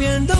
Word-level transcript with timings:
sabiendo 0.00 0.39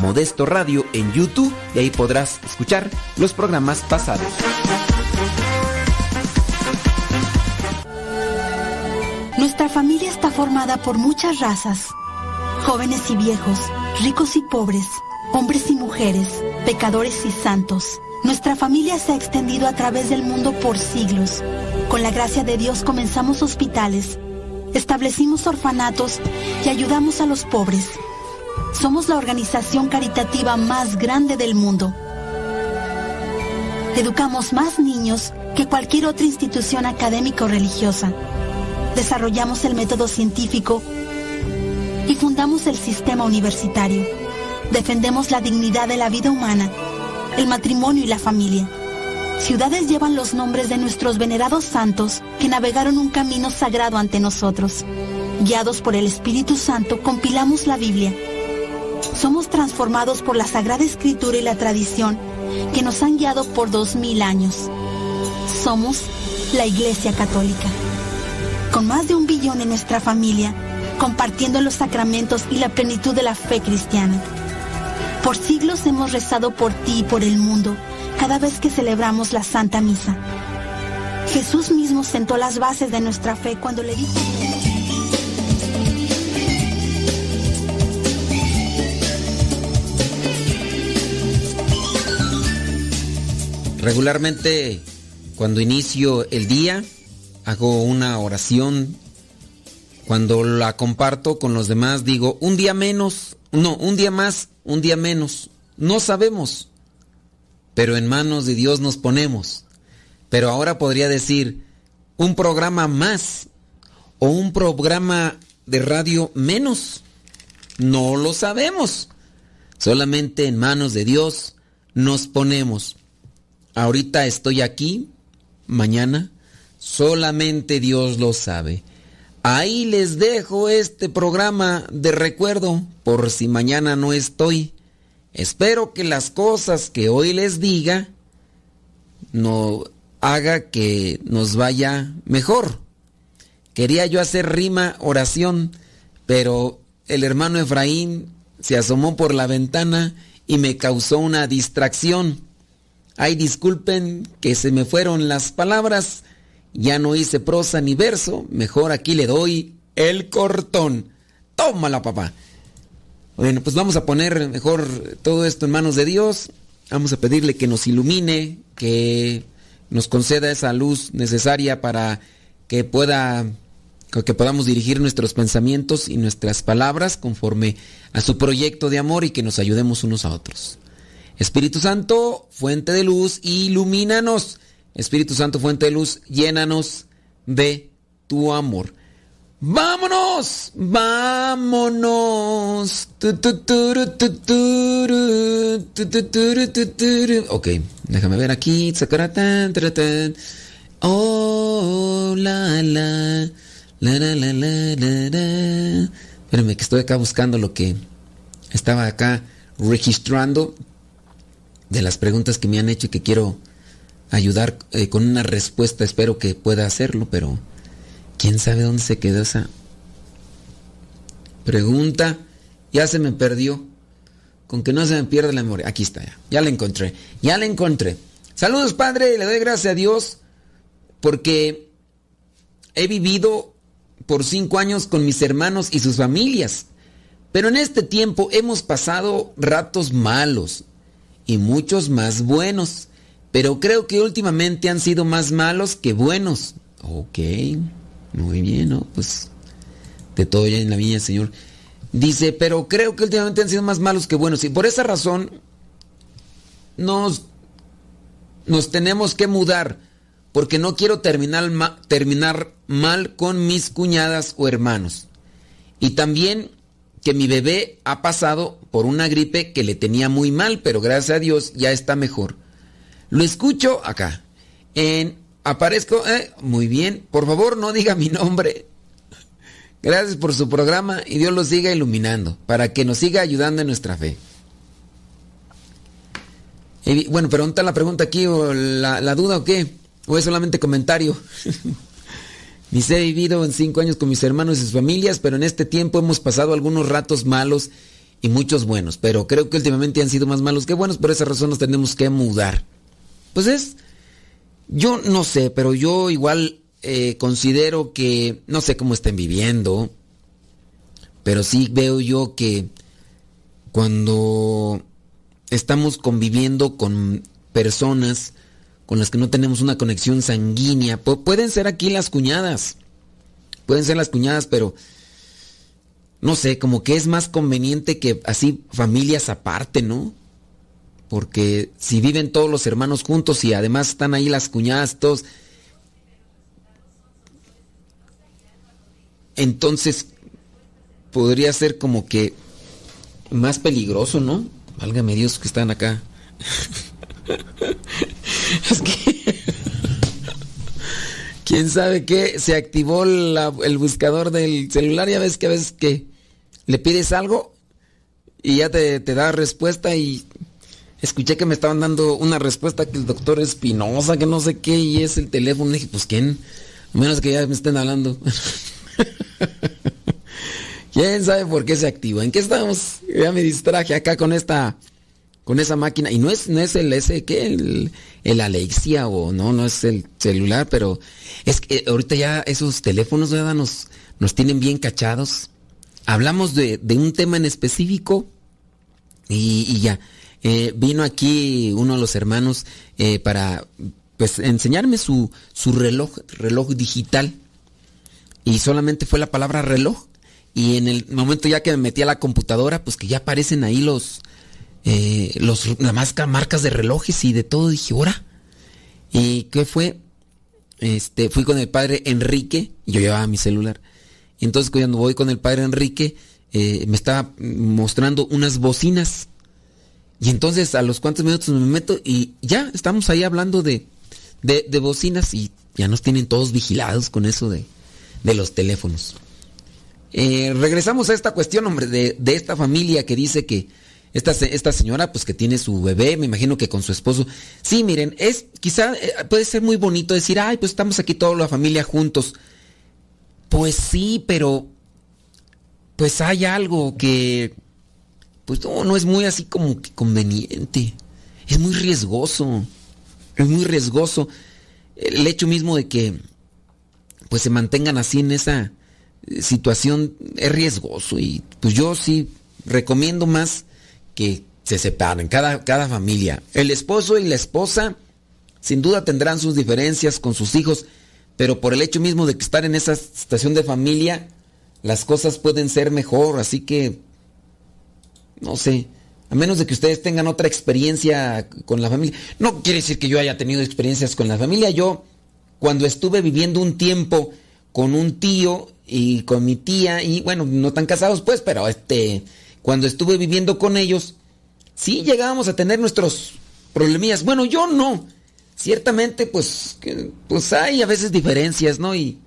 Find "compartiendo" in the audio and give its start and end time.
70.98-71.60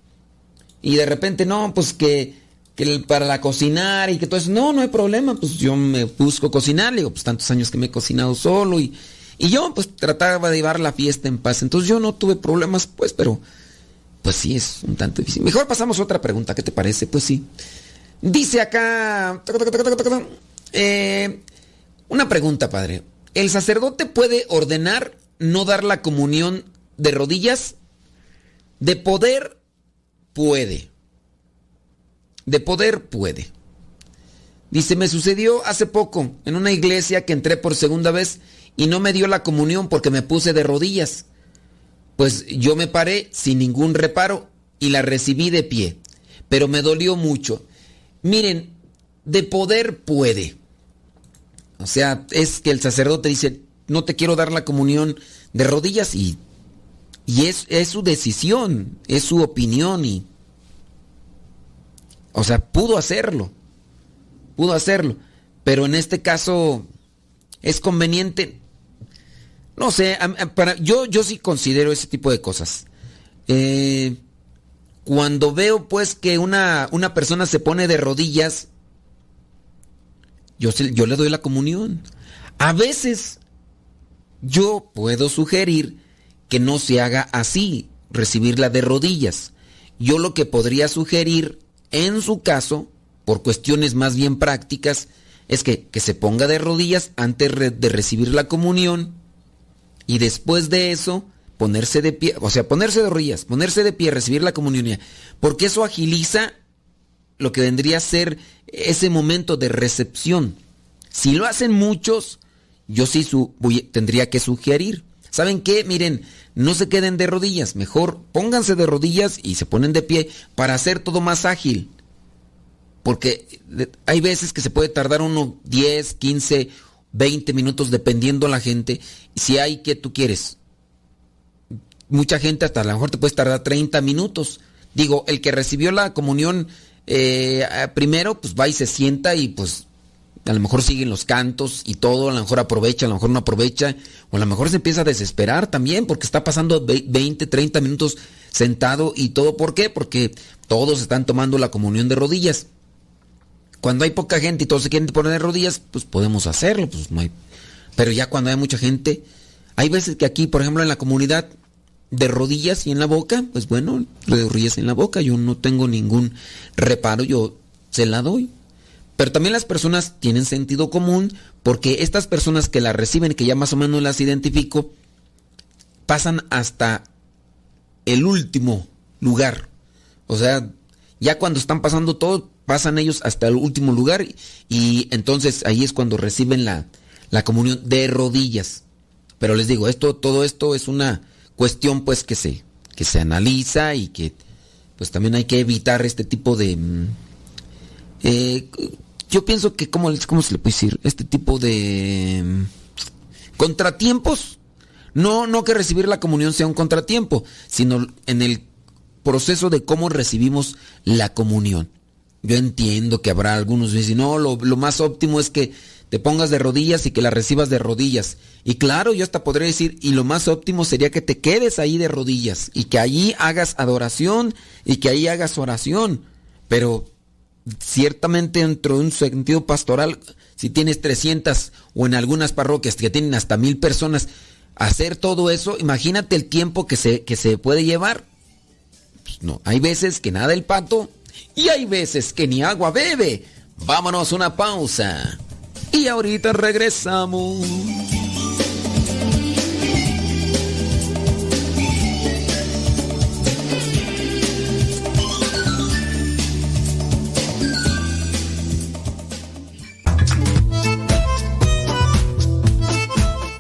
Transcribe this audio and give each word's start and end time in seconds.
y 0.84 0.96
de 0.96 1.08
repente, 1.08 1.48
no, 1.48 1.74
pues 1.74 1.92
que 1.92 2.36
que 2.76 3.00
para 3.00 3.26
la 3.26 3.42
cocinar 3.42 4.12
y 4.12 4.20
que 4.20 4.28
todo 4.28 4.40
eso. 4.40 4.52
No, 4.52 4.72
no 4.74 4.82
hay 4.82 4.90
problema, 4.90 5.34
pues 5.34 5.54
yo 5.54 5.76
me 5.76 6.04
busco 6.04 6.52
cocinar, 6.52 6.94
digo, 6.94 7.10
pues 7.10 7.24
tantos 7.24 7.50
años 7.50 7.72
que 7.72 7.80
me 7.80 7.88
he 7.88 7.92
cocinado 7.92 8.36
solo 8.36 8.80
y, 8.80 8.94
y 9.40 9.50
yo 9.50 9.74
pues 9.74 9.96
trataba 9.96 10.52
de 10.52 10.58
llevar 10.58 10.80
la 10.80 10.94
fiesta 10.94 11.28
en 11.28 11.40
paz. 11.40 11.64
Entonces 11.64 11.90
yo 11.90 12.00
no 12.00 12.14
tuve 12.14 12.36
problemas, 12.36 12.86
pues, 12.86 13.12
pero 13.12 13.40
pues 14.22 14.36
sí 14.36 14.56
es 14.56 14.82
un 14.84 14.96
tanto 14.96 15.24
difícil. 15.24 15.42
Mejor 15.42 15.66
pasamos 15.66 16.00
a 16.00 16.04
otra 16.04 16.22
pregunta, 16.22 16.54
¿qué 16.54 16.62
te 16.62 16.72
parece? 16.72 17.08
Pues 17.08 17.24
sí. 17.24 17.44
Dice 18.22 18.62
acá... 18.62 19.44
Eh, 20.74 21.42
una 22.10 22.30
pregunta, 22.30 22.70
padre. 22.70 23.04
¿El 23.34 23.50
sacerdote 23.50 24.06
puede 24.06 24.46
ordenar 24.50 25.18
no 25.40 25.66
dar 25.66 25.84
la 25.84 26.02
comunión 26.02 26.66
de 26.98 27.12
rodillas? 27.12 27.76
De 28.80 28.96
poder 28.96 29.58
puede 30.34 30.90
de 32.48 32.60
poder 32.62 33.04
puede. 33.04 33.48
Dice, 34.72 34.96
me 34.96 35.08
sucedió 35.08 35.64
hace 35.66 35.86
poco 35.86 36.32
en 36.46 36.56
una 36.56 36.72
iglesia 36.72 37.26
que 37.26 37.34
entré 37.34 37.58
por 37.58 37.76
segunda 37.76 38.10
vez 38.10 38.40
y 38.76 38.88
no 38.88 39.00
me 39.00 39.14
dio 39.14 39.28
la 39.28 39.44
comunión 39.44 39.90
porque 39.90 40.10
me 40.10 40.24
puse 40.24 40.54
de 40.54 40.64
rodillas. 40.64 41.26
Pues 42.16 42.48
yo 42.48 42.76
me 42.76 42.88
paré 42.88 43.30
sin 43.32 43.60
ningún 43.60 43.94
reparo 43.94 44.50
y 44.80 44.90
la 44.90 45.02
recibí 45.02 45.50
de 45.50 45.64
pie, 45.64 45.98
pero 46.50 46.68
me 46.68 46.82
dolió 46.82 47.16
mucho. 47.16 47.66
Miren, 48.28 48.72
de 49.24 49.44
poder 49.44 50.00
puede. 50.04 50.58
O 51.80 51.88
sea, 51.88 52.26
es 52.32 52.60
que 52.60 52.72
el 52.72 52.82
sacerdote 52.82 53.30
dice, 53.30 53.62
no 53.88 54.04
te 54.04 54.18
quiero 54.18 54.36
dar 54.36 54.52
la 54.52 54.66
comunión 54.66 55.18
de 55.54 55.64
rodillas 55.64 56.14
y, 56.14 56.38
y 57.26 57.46
es, 57.46 57.66
es 57.70 57.88
su 57.88 58.04
decisión, 58.04 59.00
es 59.08 59.24
su 59.24 59.42
opinión 59.42 60.04
y 60.04 60.26
o 62.34 62.44
sea, 62.44 62.60
pudo 62.60 62.98
hacerlo. 62.98 63.50
Pudo 64.58 64.74
hacerlo. 64.74 65.16
Pero 65.64 65.86
en 65.86 65.96
este 65.96 66.22
caso 66.22 66.86
es 67.62 67.80
conveniente. 67.80 68.60
No 69.78 69.90
sé, 69.90 70.18
para, 70.54 70.76
yo, 70.76 71.06
yo 71.06 71.24
sí 71.24 71.38
considero 71.38 71.94
ese 71.94 72.08
tipo 72.08 72.30
de 72.30 72.42
cosas. 72.42 72.88
Eh, 73.48 74.18
cuando 75.08 75.54
veo 75.54 75.88
pues 75.88 76.16
que 76.16 76.38
una, 76.38 76.90
una, 76.92 77.14
persona 77.14 77.46
se 77.46 77.62
pone 77.62 77.88
de 77.88 77.96
rodillas, 77.96 78.68
yo, 80.60 80.72
yo 80.72 81.06
le 81.06 81.16
doy 81.16 81.30
la 81.30 81.38
comunión. 81.38 82.02
A 82.58 82.74
veces 82.74 83.40
yo 84.42 84.92
puedo 84.94 85.30
sugerir 85.30 85.96
que 86.50 86.60
no 86.60 86.78
se 86.78 87.00
haga 87.00 87.22
así, 87.32 87.88
recibirla 88.12 88.70
de 88.70 88.82
rodillas. 88.82 89.54
Yo 89.98 90.20
lo 90.20 90.34
que 90.34 90.46
podría 90.46 90.90
sugerir 90.90 91.60
en 91.92 92.22
su 92.22 92.42
caso, 92.42 92.92
por 93.24 93.44
cuestiones 93.44 93.96
más 93.96 94.14
bien 94.18 94.38
prácticas, 94.38 95.08
es 95.48 95.64
que, 95.64 95.88
se 95.94 96.16
ponga 96.16 96.48
de 96.48 96.58
rodillas 96.58 97.12
antes 97.16 97.80
de 97.80 97.90
recibir 97.90 98.34
la 98.34 98.50
comunión 98.50 99.14
y 100.06 100.18
después 100.18 100.70
de 100.70 100.92
eso 100.92 101.24
ponerse 101.58 102.02
de 102.02 102.14
pie, 102.14 102.36
o 102.40 102.50
sea, 102.50 102.68
ponerse 102.68 103.02
de 103.02 103.10
rodillas, 103.10 103.46
ponerse 103.46 103.84
de 103.84 103.94
pie, 103.94 104.12
recibir 104.12 104.44
la 104.44 104.54
comunión, 104.54 105.00
porque 105.40 105.66
eso 105.66 105.84
agiliza 105.84 106.54
lo 107.38 107.52
que 107.52 107.62
vendría 107.62 107.98
a 107.98 108.02
ser 108.02 108.38
ese 108.68 109.10
momento 109.10 109.58
de 109.58 109.70
recepción. 109.70 110.56
Si 111.10 111.34
lo 111.34 111.46
hacen 111.46 111.72
muchos, 111.72 112.40
yo 112.88 113.06
sí 113.06 113.24
su, 113.24 113.54
tendría 113.92 114.30
que 114.30 114.40
sugerir. 114.40 115.04
¿Saben 115.30 115.62
qué? 115.62 115.84
Miren, 115.84 116.24
no 116.56 116.74
se 116.74 116.90
queden 116.90 117.18
de 117.18 117.28
rodillas, 117.28 117.76
mejor 117.76 118.20
pónganse 118.32 118.76
de 118.76 118.86
rodillas 118.86 119.40
y 119.42 119.56
se 119.56 119.66
ponen 119.66 119.94
de 119.94 120.02
pie 120.02 120.30
para 120.56 120.74
hacer 120.74 121.00
todo 121.00 121.22
más 121.22 121.46
ágil. 121.46 121.90
Porque 123.04 123.62
hay 124.06 124.22
veces 124.22 124.54
que 124.54 124.62
se 124.62 124.70
puede 124.70 124.90
tardar 124.90 125.22
uno 125.22 125.60
10, 125.64 126.16
15, 126.16 126.70
20 127.14 127.54
minutos 127.54 127.90
dependiendo 127.90 128.48
la 128.48 128.60
gente. 128.60 129.00
Si 129.36 129.58
hay 129.58 129.78
que 129.78 129.96
tú 129.96 130.14
quieres. 130.14 130.58
Mucha 132.10 132.40
gente 132.40 132.66
hasta 132.66 132.82
a 132.82 132.84
lo 132.84 132.94
mejor 132.94 133.12
te 133.12 133.18
puedes 133.18 133.36
tardar 133.36 133.64
30 133.64 134.02
minutos. 134.02 134.60
Digo, 134.94 135.26
el 135.28 135.42
que 135.42 135.52
recibió 135.52 135.92
la 135.92 136.14
comunión 136.14 136.68
eh, 137.06 137.66
primero, 137.94 138.40
pues 138.40 138.56
va 138.56 138.68
y 138.68 138.74
se 138.74 138.86
sienta 138.86 139.36
y 139.36 139.50
pues 139.50 139.88
a 140.46 140.54
lo 140.54 140.60
mejor 140.60 140.82
siguen 140.82 141.10
los 141.10 141.26
cantos 141.26 141.82
y 141.86 141.96
todo, 141.96 142.30
a 142.30 142.34
lo 142.34 142.40
mejor 142.40 142.60
aprovecha, 142.60 143.06
a 143.06 143.10
lo 143.10 143.16
mejor 143.16 143.30
no 143.30 143.40
aprovecha, 143.40 143.96
o 144.30 144.38
a 144.38 144.40
lo 144.40 144.46
mejor 144.46 144.70
se 144.70 144.78
empieza 144.78 145.02
a 145.02 145.04
desesperar 145.04 145.68
también 145.68 146.06
porque 146.06 146.26
está 146.26 146.44
pasando 146.44 146.86
20, 146.86 147.48
30 147.48 147.82
minutos 147.82 148.18
sentado 148.52 149.14
y 149.16 149.30
todo. 149.30 149.58
¿Por 149.58 149.74
qué? 149.74 149.90
Porque 149.90 150.34
todos 150.68 151.02
están 151.02 151.26
tomando 151.26 151.58
la 151.58 151.72
comunión 151.72 152.08
de 152.08 152.16
rodillas. 152.16 152.68
Cuando 153.82 154.06
hay 154.06 154.12
poca 154.12 154.40
gente 154.40 154.64
y 154.64 154.68
todos 154.68 154.84
se 154.84 154.90
quieren 154.90 155.08
poner 155.08 155.34
de 155.34 155.40
rodillas, 155.40 155.82
pues 155.92 156.06
podemos 156.06 156.48
hacerlo, 156.48 156.90
pues. 156.90 157.10
Pero 157.96 158.12
ya 158.12 158.30
cuando 158.30 158.50
hay 158.50 158.56
mucha 158.56 158.78
gente, 158.78 159.24
hay 159.76 159.90
veces 159.90 160.16
que 160.16 160.26
aquí, 160.26 160.48
por 160.48 160.62
ejemplo, 160.62 160.82
en 160.82 160.90
la 160.90 160.98
comunidad 160.98 161.48
de 162.12 162.28
rodillas 162.28 162.88
y 162.88 162.92
en 162.92 163.00
la 163.00 163.06
boca, 163.06 163.44
pues 163.52 163.68
bueno, 163.68 164.06
de 164.28 164.48
rodillas 164.48 164.78
en 164.78 164.88
la 164.88 164.94
boca, 164.94 165.22
yo 165.22 165.38
no 165.38 165.58
tengo 165.58 165.88
ningún 165.88 166.34
reparo, 166.76 167.24
yo 167.24 167.58
se 167.90 168.06
la 168.06 168.22
doy. 168.22 168.50
Pero 169.16 169.32
también 169.32 169.54
las 169.54 169.66
personas 169.66 170.20
tienen 170.20 170.46
sentido 170.46 170.90
común 170.90 171.34
porque 171.64 171.98
estas 172.02 172.28
personas 172.28 172.70
que 172.70 172.82
la 172.82 172.94
reciben, 172.94 173.34
que 173.34 173.46
ya 173.46 173.56
más 173.56 173.74
o 173.74 173.76
menos 173.76 174.02
las 174.02 174.22
identifico, 174.22 174.92
pasan 176.06 176.46
hasta 176.50 177.04
el 178.06 178.26
último 178.26 178.88
lugar. 179.20 179.68
O 180.28 180.38
sea, 180.38 180.70
ya 181.20 181.40
cuando 181.40 181.60
están 181.60 181.82
pasando 181.82 182.16
todo, 182.16 182.50
pasan 182.66 183.00
ellos 183.00 183.22
hasta 183.24 183.48
el 183.48 183.56
último 183.56 183.92
lugar 183.92 184.26
y 184.70 185.08
entonces 185.12 185.66
ahí 185.66 185.84
es 185.84 185.94
cuando 185.94 186.18
reciben 186.18 186.64
la, 186.64 186.86
la 187.32 187.44
comunión 187.44 187.82
de 187.86 188.08
rodillas. 188.08 188.84
Pero 189.40 189.56
les 189.56 189.68
digo, 189.68 189.88
esto, 189.88 190.16
todo 190.16 190.44
esto 190.44 190.76
es 190.76 190.88
una 190.88 191.22
cuestión 191.58 192.06
pues 192.06 192.24
que 192.24 192.36
se, 192.36 192.64
que 192.96 193.04
se 193.04 193.20
analiza 193.20 193.94
y 193.96 194.08
que 194.08 194.32
pues 194.96 195.12
también 195.12 195.36
hay 195.36 195.44
que 195.44 195.60
evitar 195.60 196.06
este 196.06 196.24
tipo 196.24 196.56
de... 196.56 196.78
Mm, 196.78 197.08
eh, 198.24 198.70
yo 199.30 199.44
pienso 199.44 199.76
que, 199.76 199.90
¿cómo, 199.90 200.10
¿cómo 200.26 200.42
se 200.42 200.54
le 200.54 200.60
puede 200.60 200.74
decir? 200.74 201.00
Este 201.04 201.26
tipo 201.26 201.60
de... 201.60 202.42
Mm, 202.46 203.58
contratiempos. 203.58 204.60
No, 205.14 205.48
no 205.48 205.64
que 205.64 205.74
recibir 205.74 206.08
la 206.08 206.20
comunión 206.20 206.54
sea 206.54 206.68
un 206.68 206.74
contratiempo, 206.76 207.44
sino 207.68 208.08
en 208.28 208.42
el 208.42 208.64
proceso 209.24 209.70
de 209.70 209.84
cómo 209.84 210.10
recibimos 210.10 210.78
la 211.04 211.34
comunión. 211.34 211.90
Yo 212.44 212.56
entiendo 212.56 213.22
que 213.22 213.32
habrá 213.32 213.56
algunos 213.56 213.92
que 213.92 213.98
dicen, 213.98 214.20
no, 214.20 214.38
lo, 214.38 214.58
lo 214.62 214.78
más 214.78 215.02
óptimo 215.02 215.40
es 215.40 215.50
que 215.50 215.74
te 216.10 216.20
pongas 216.20 216.50
de 216.50 216.60
rodillas 216.60 217.06
y 217.06 217.12
que 217.12 217.22
la 217.22 217.30
recibas 217.30 217.70
de 217.70 217.80
rodillas. 217.80 218.38
Y 218.64 218.76
claro, 218.76 219.14
yo 219.14 219.24
hasta 219.24 219.44
podría 219.44 219.68
decir, 219.68 219.98
y 220.02 220.12
lo 220.12 220.24
más 220.24 220.48
óptimo 220.48 220.86
sería 220.86 221.12
que 221.12 221.22
te 221.22 221.40
quedes 221.40 221.80
ahí 221.80 221.98
de 221.98 222.08
rodillas 222.08 222.72
y 222.74 222.86
que 222.86 223.00
allí 223.00 223.36
hagas 223.40 223.76
adoración 223.78 224.54
y 224.86 224.98
que 224.98 225.10
ahí 225.10 225.28
hagas 225.28 225.58
oración. 225.58 226.22
Pero 226.68 227.06
ciertamente 227.84 228.60
dentro 228.60 228.98
de 228.98 229.06
un 229.06 229.12
sentido 229.12 229.66
pastoral, 229.66 230.20
si 230.56 230.70
tienes 230.70 231.02
300 231.02 231.74
o 231.94 232.06
en 232.06 232.16
algunas 232.16 232.54
parroquias 232.54 232.96
que 232.96 233.10
tienen 233.10 233.34
hasta 233.34 233.58
mil 233.58 233.78
personas, 233.78 234.30
hacer 234.76 235.16
todo 235.16 235.50
eso, 235.50 235.78
imagínate 235.78 236.36
el 236.36 236.46
tiempo 236.46 236.88
que 236.88 236.96
se, 236.96 237.24
que 237.24 237.36
se 237.36 237.58
puede 237.58 237.84
llevar. 237.84 238.24
Pues 239.24 239.44
no, 239.44 239.62
hay 239.66 239.82
veces 239.82 240.22
que 240.22 240.32
nada 240.32 240.54
el 240.54 240.64
pato 240.64 241.10
y 241.54 241.68
hay 241.68 241.86
veces 241.86 242.32
que 242.32 242.48
ni 242.48 242.64
agua 242.64 242.92
bebe. 242.92 243.44
Vámonos 243.86 244.32
una 244.32 244.56
pausa. 244.56 245.38
Y 245.92 246.08
ahorita 246.08 246.54
regresamos. 246.54 247.66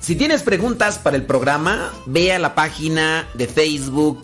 Si 0.07 0.15
tienes 0.15 0.41
preguntas 0.41 0.99
para 0.99 1.17
el 1.17 1.25
programa, 1.25 1.91
ve 2.05 2.31
a 2.31 2.39
la 2.39 2.55
página 2.55 3.27
de 3.33 3.45
Facebook 3.45 4.23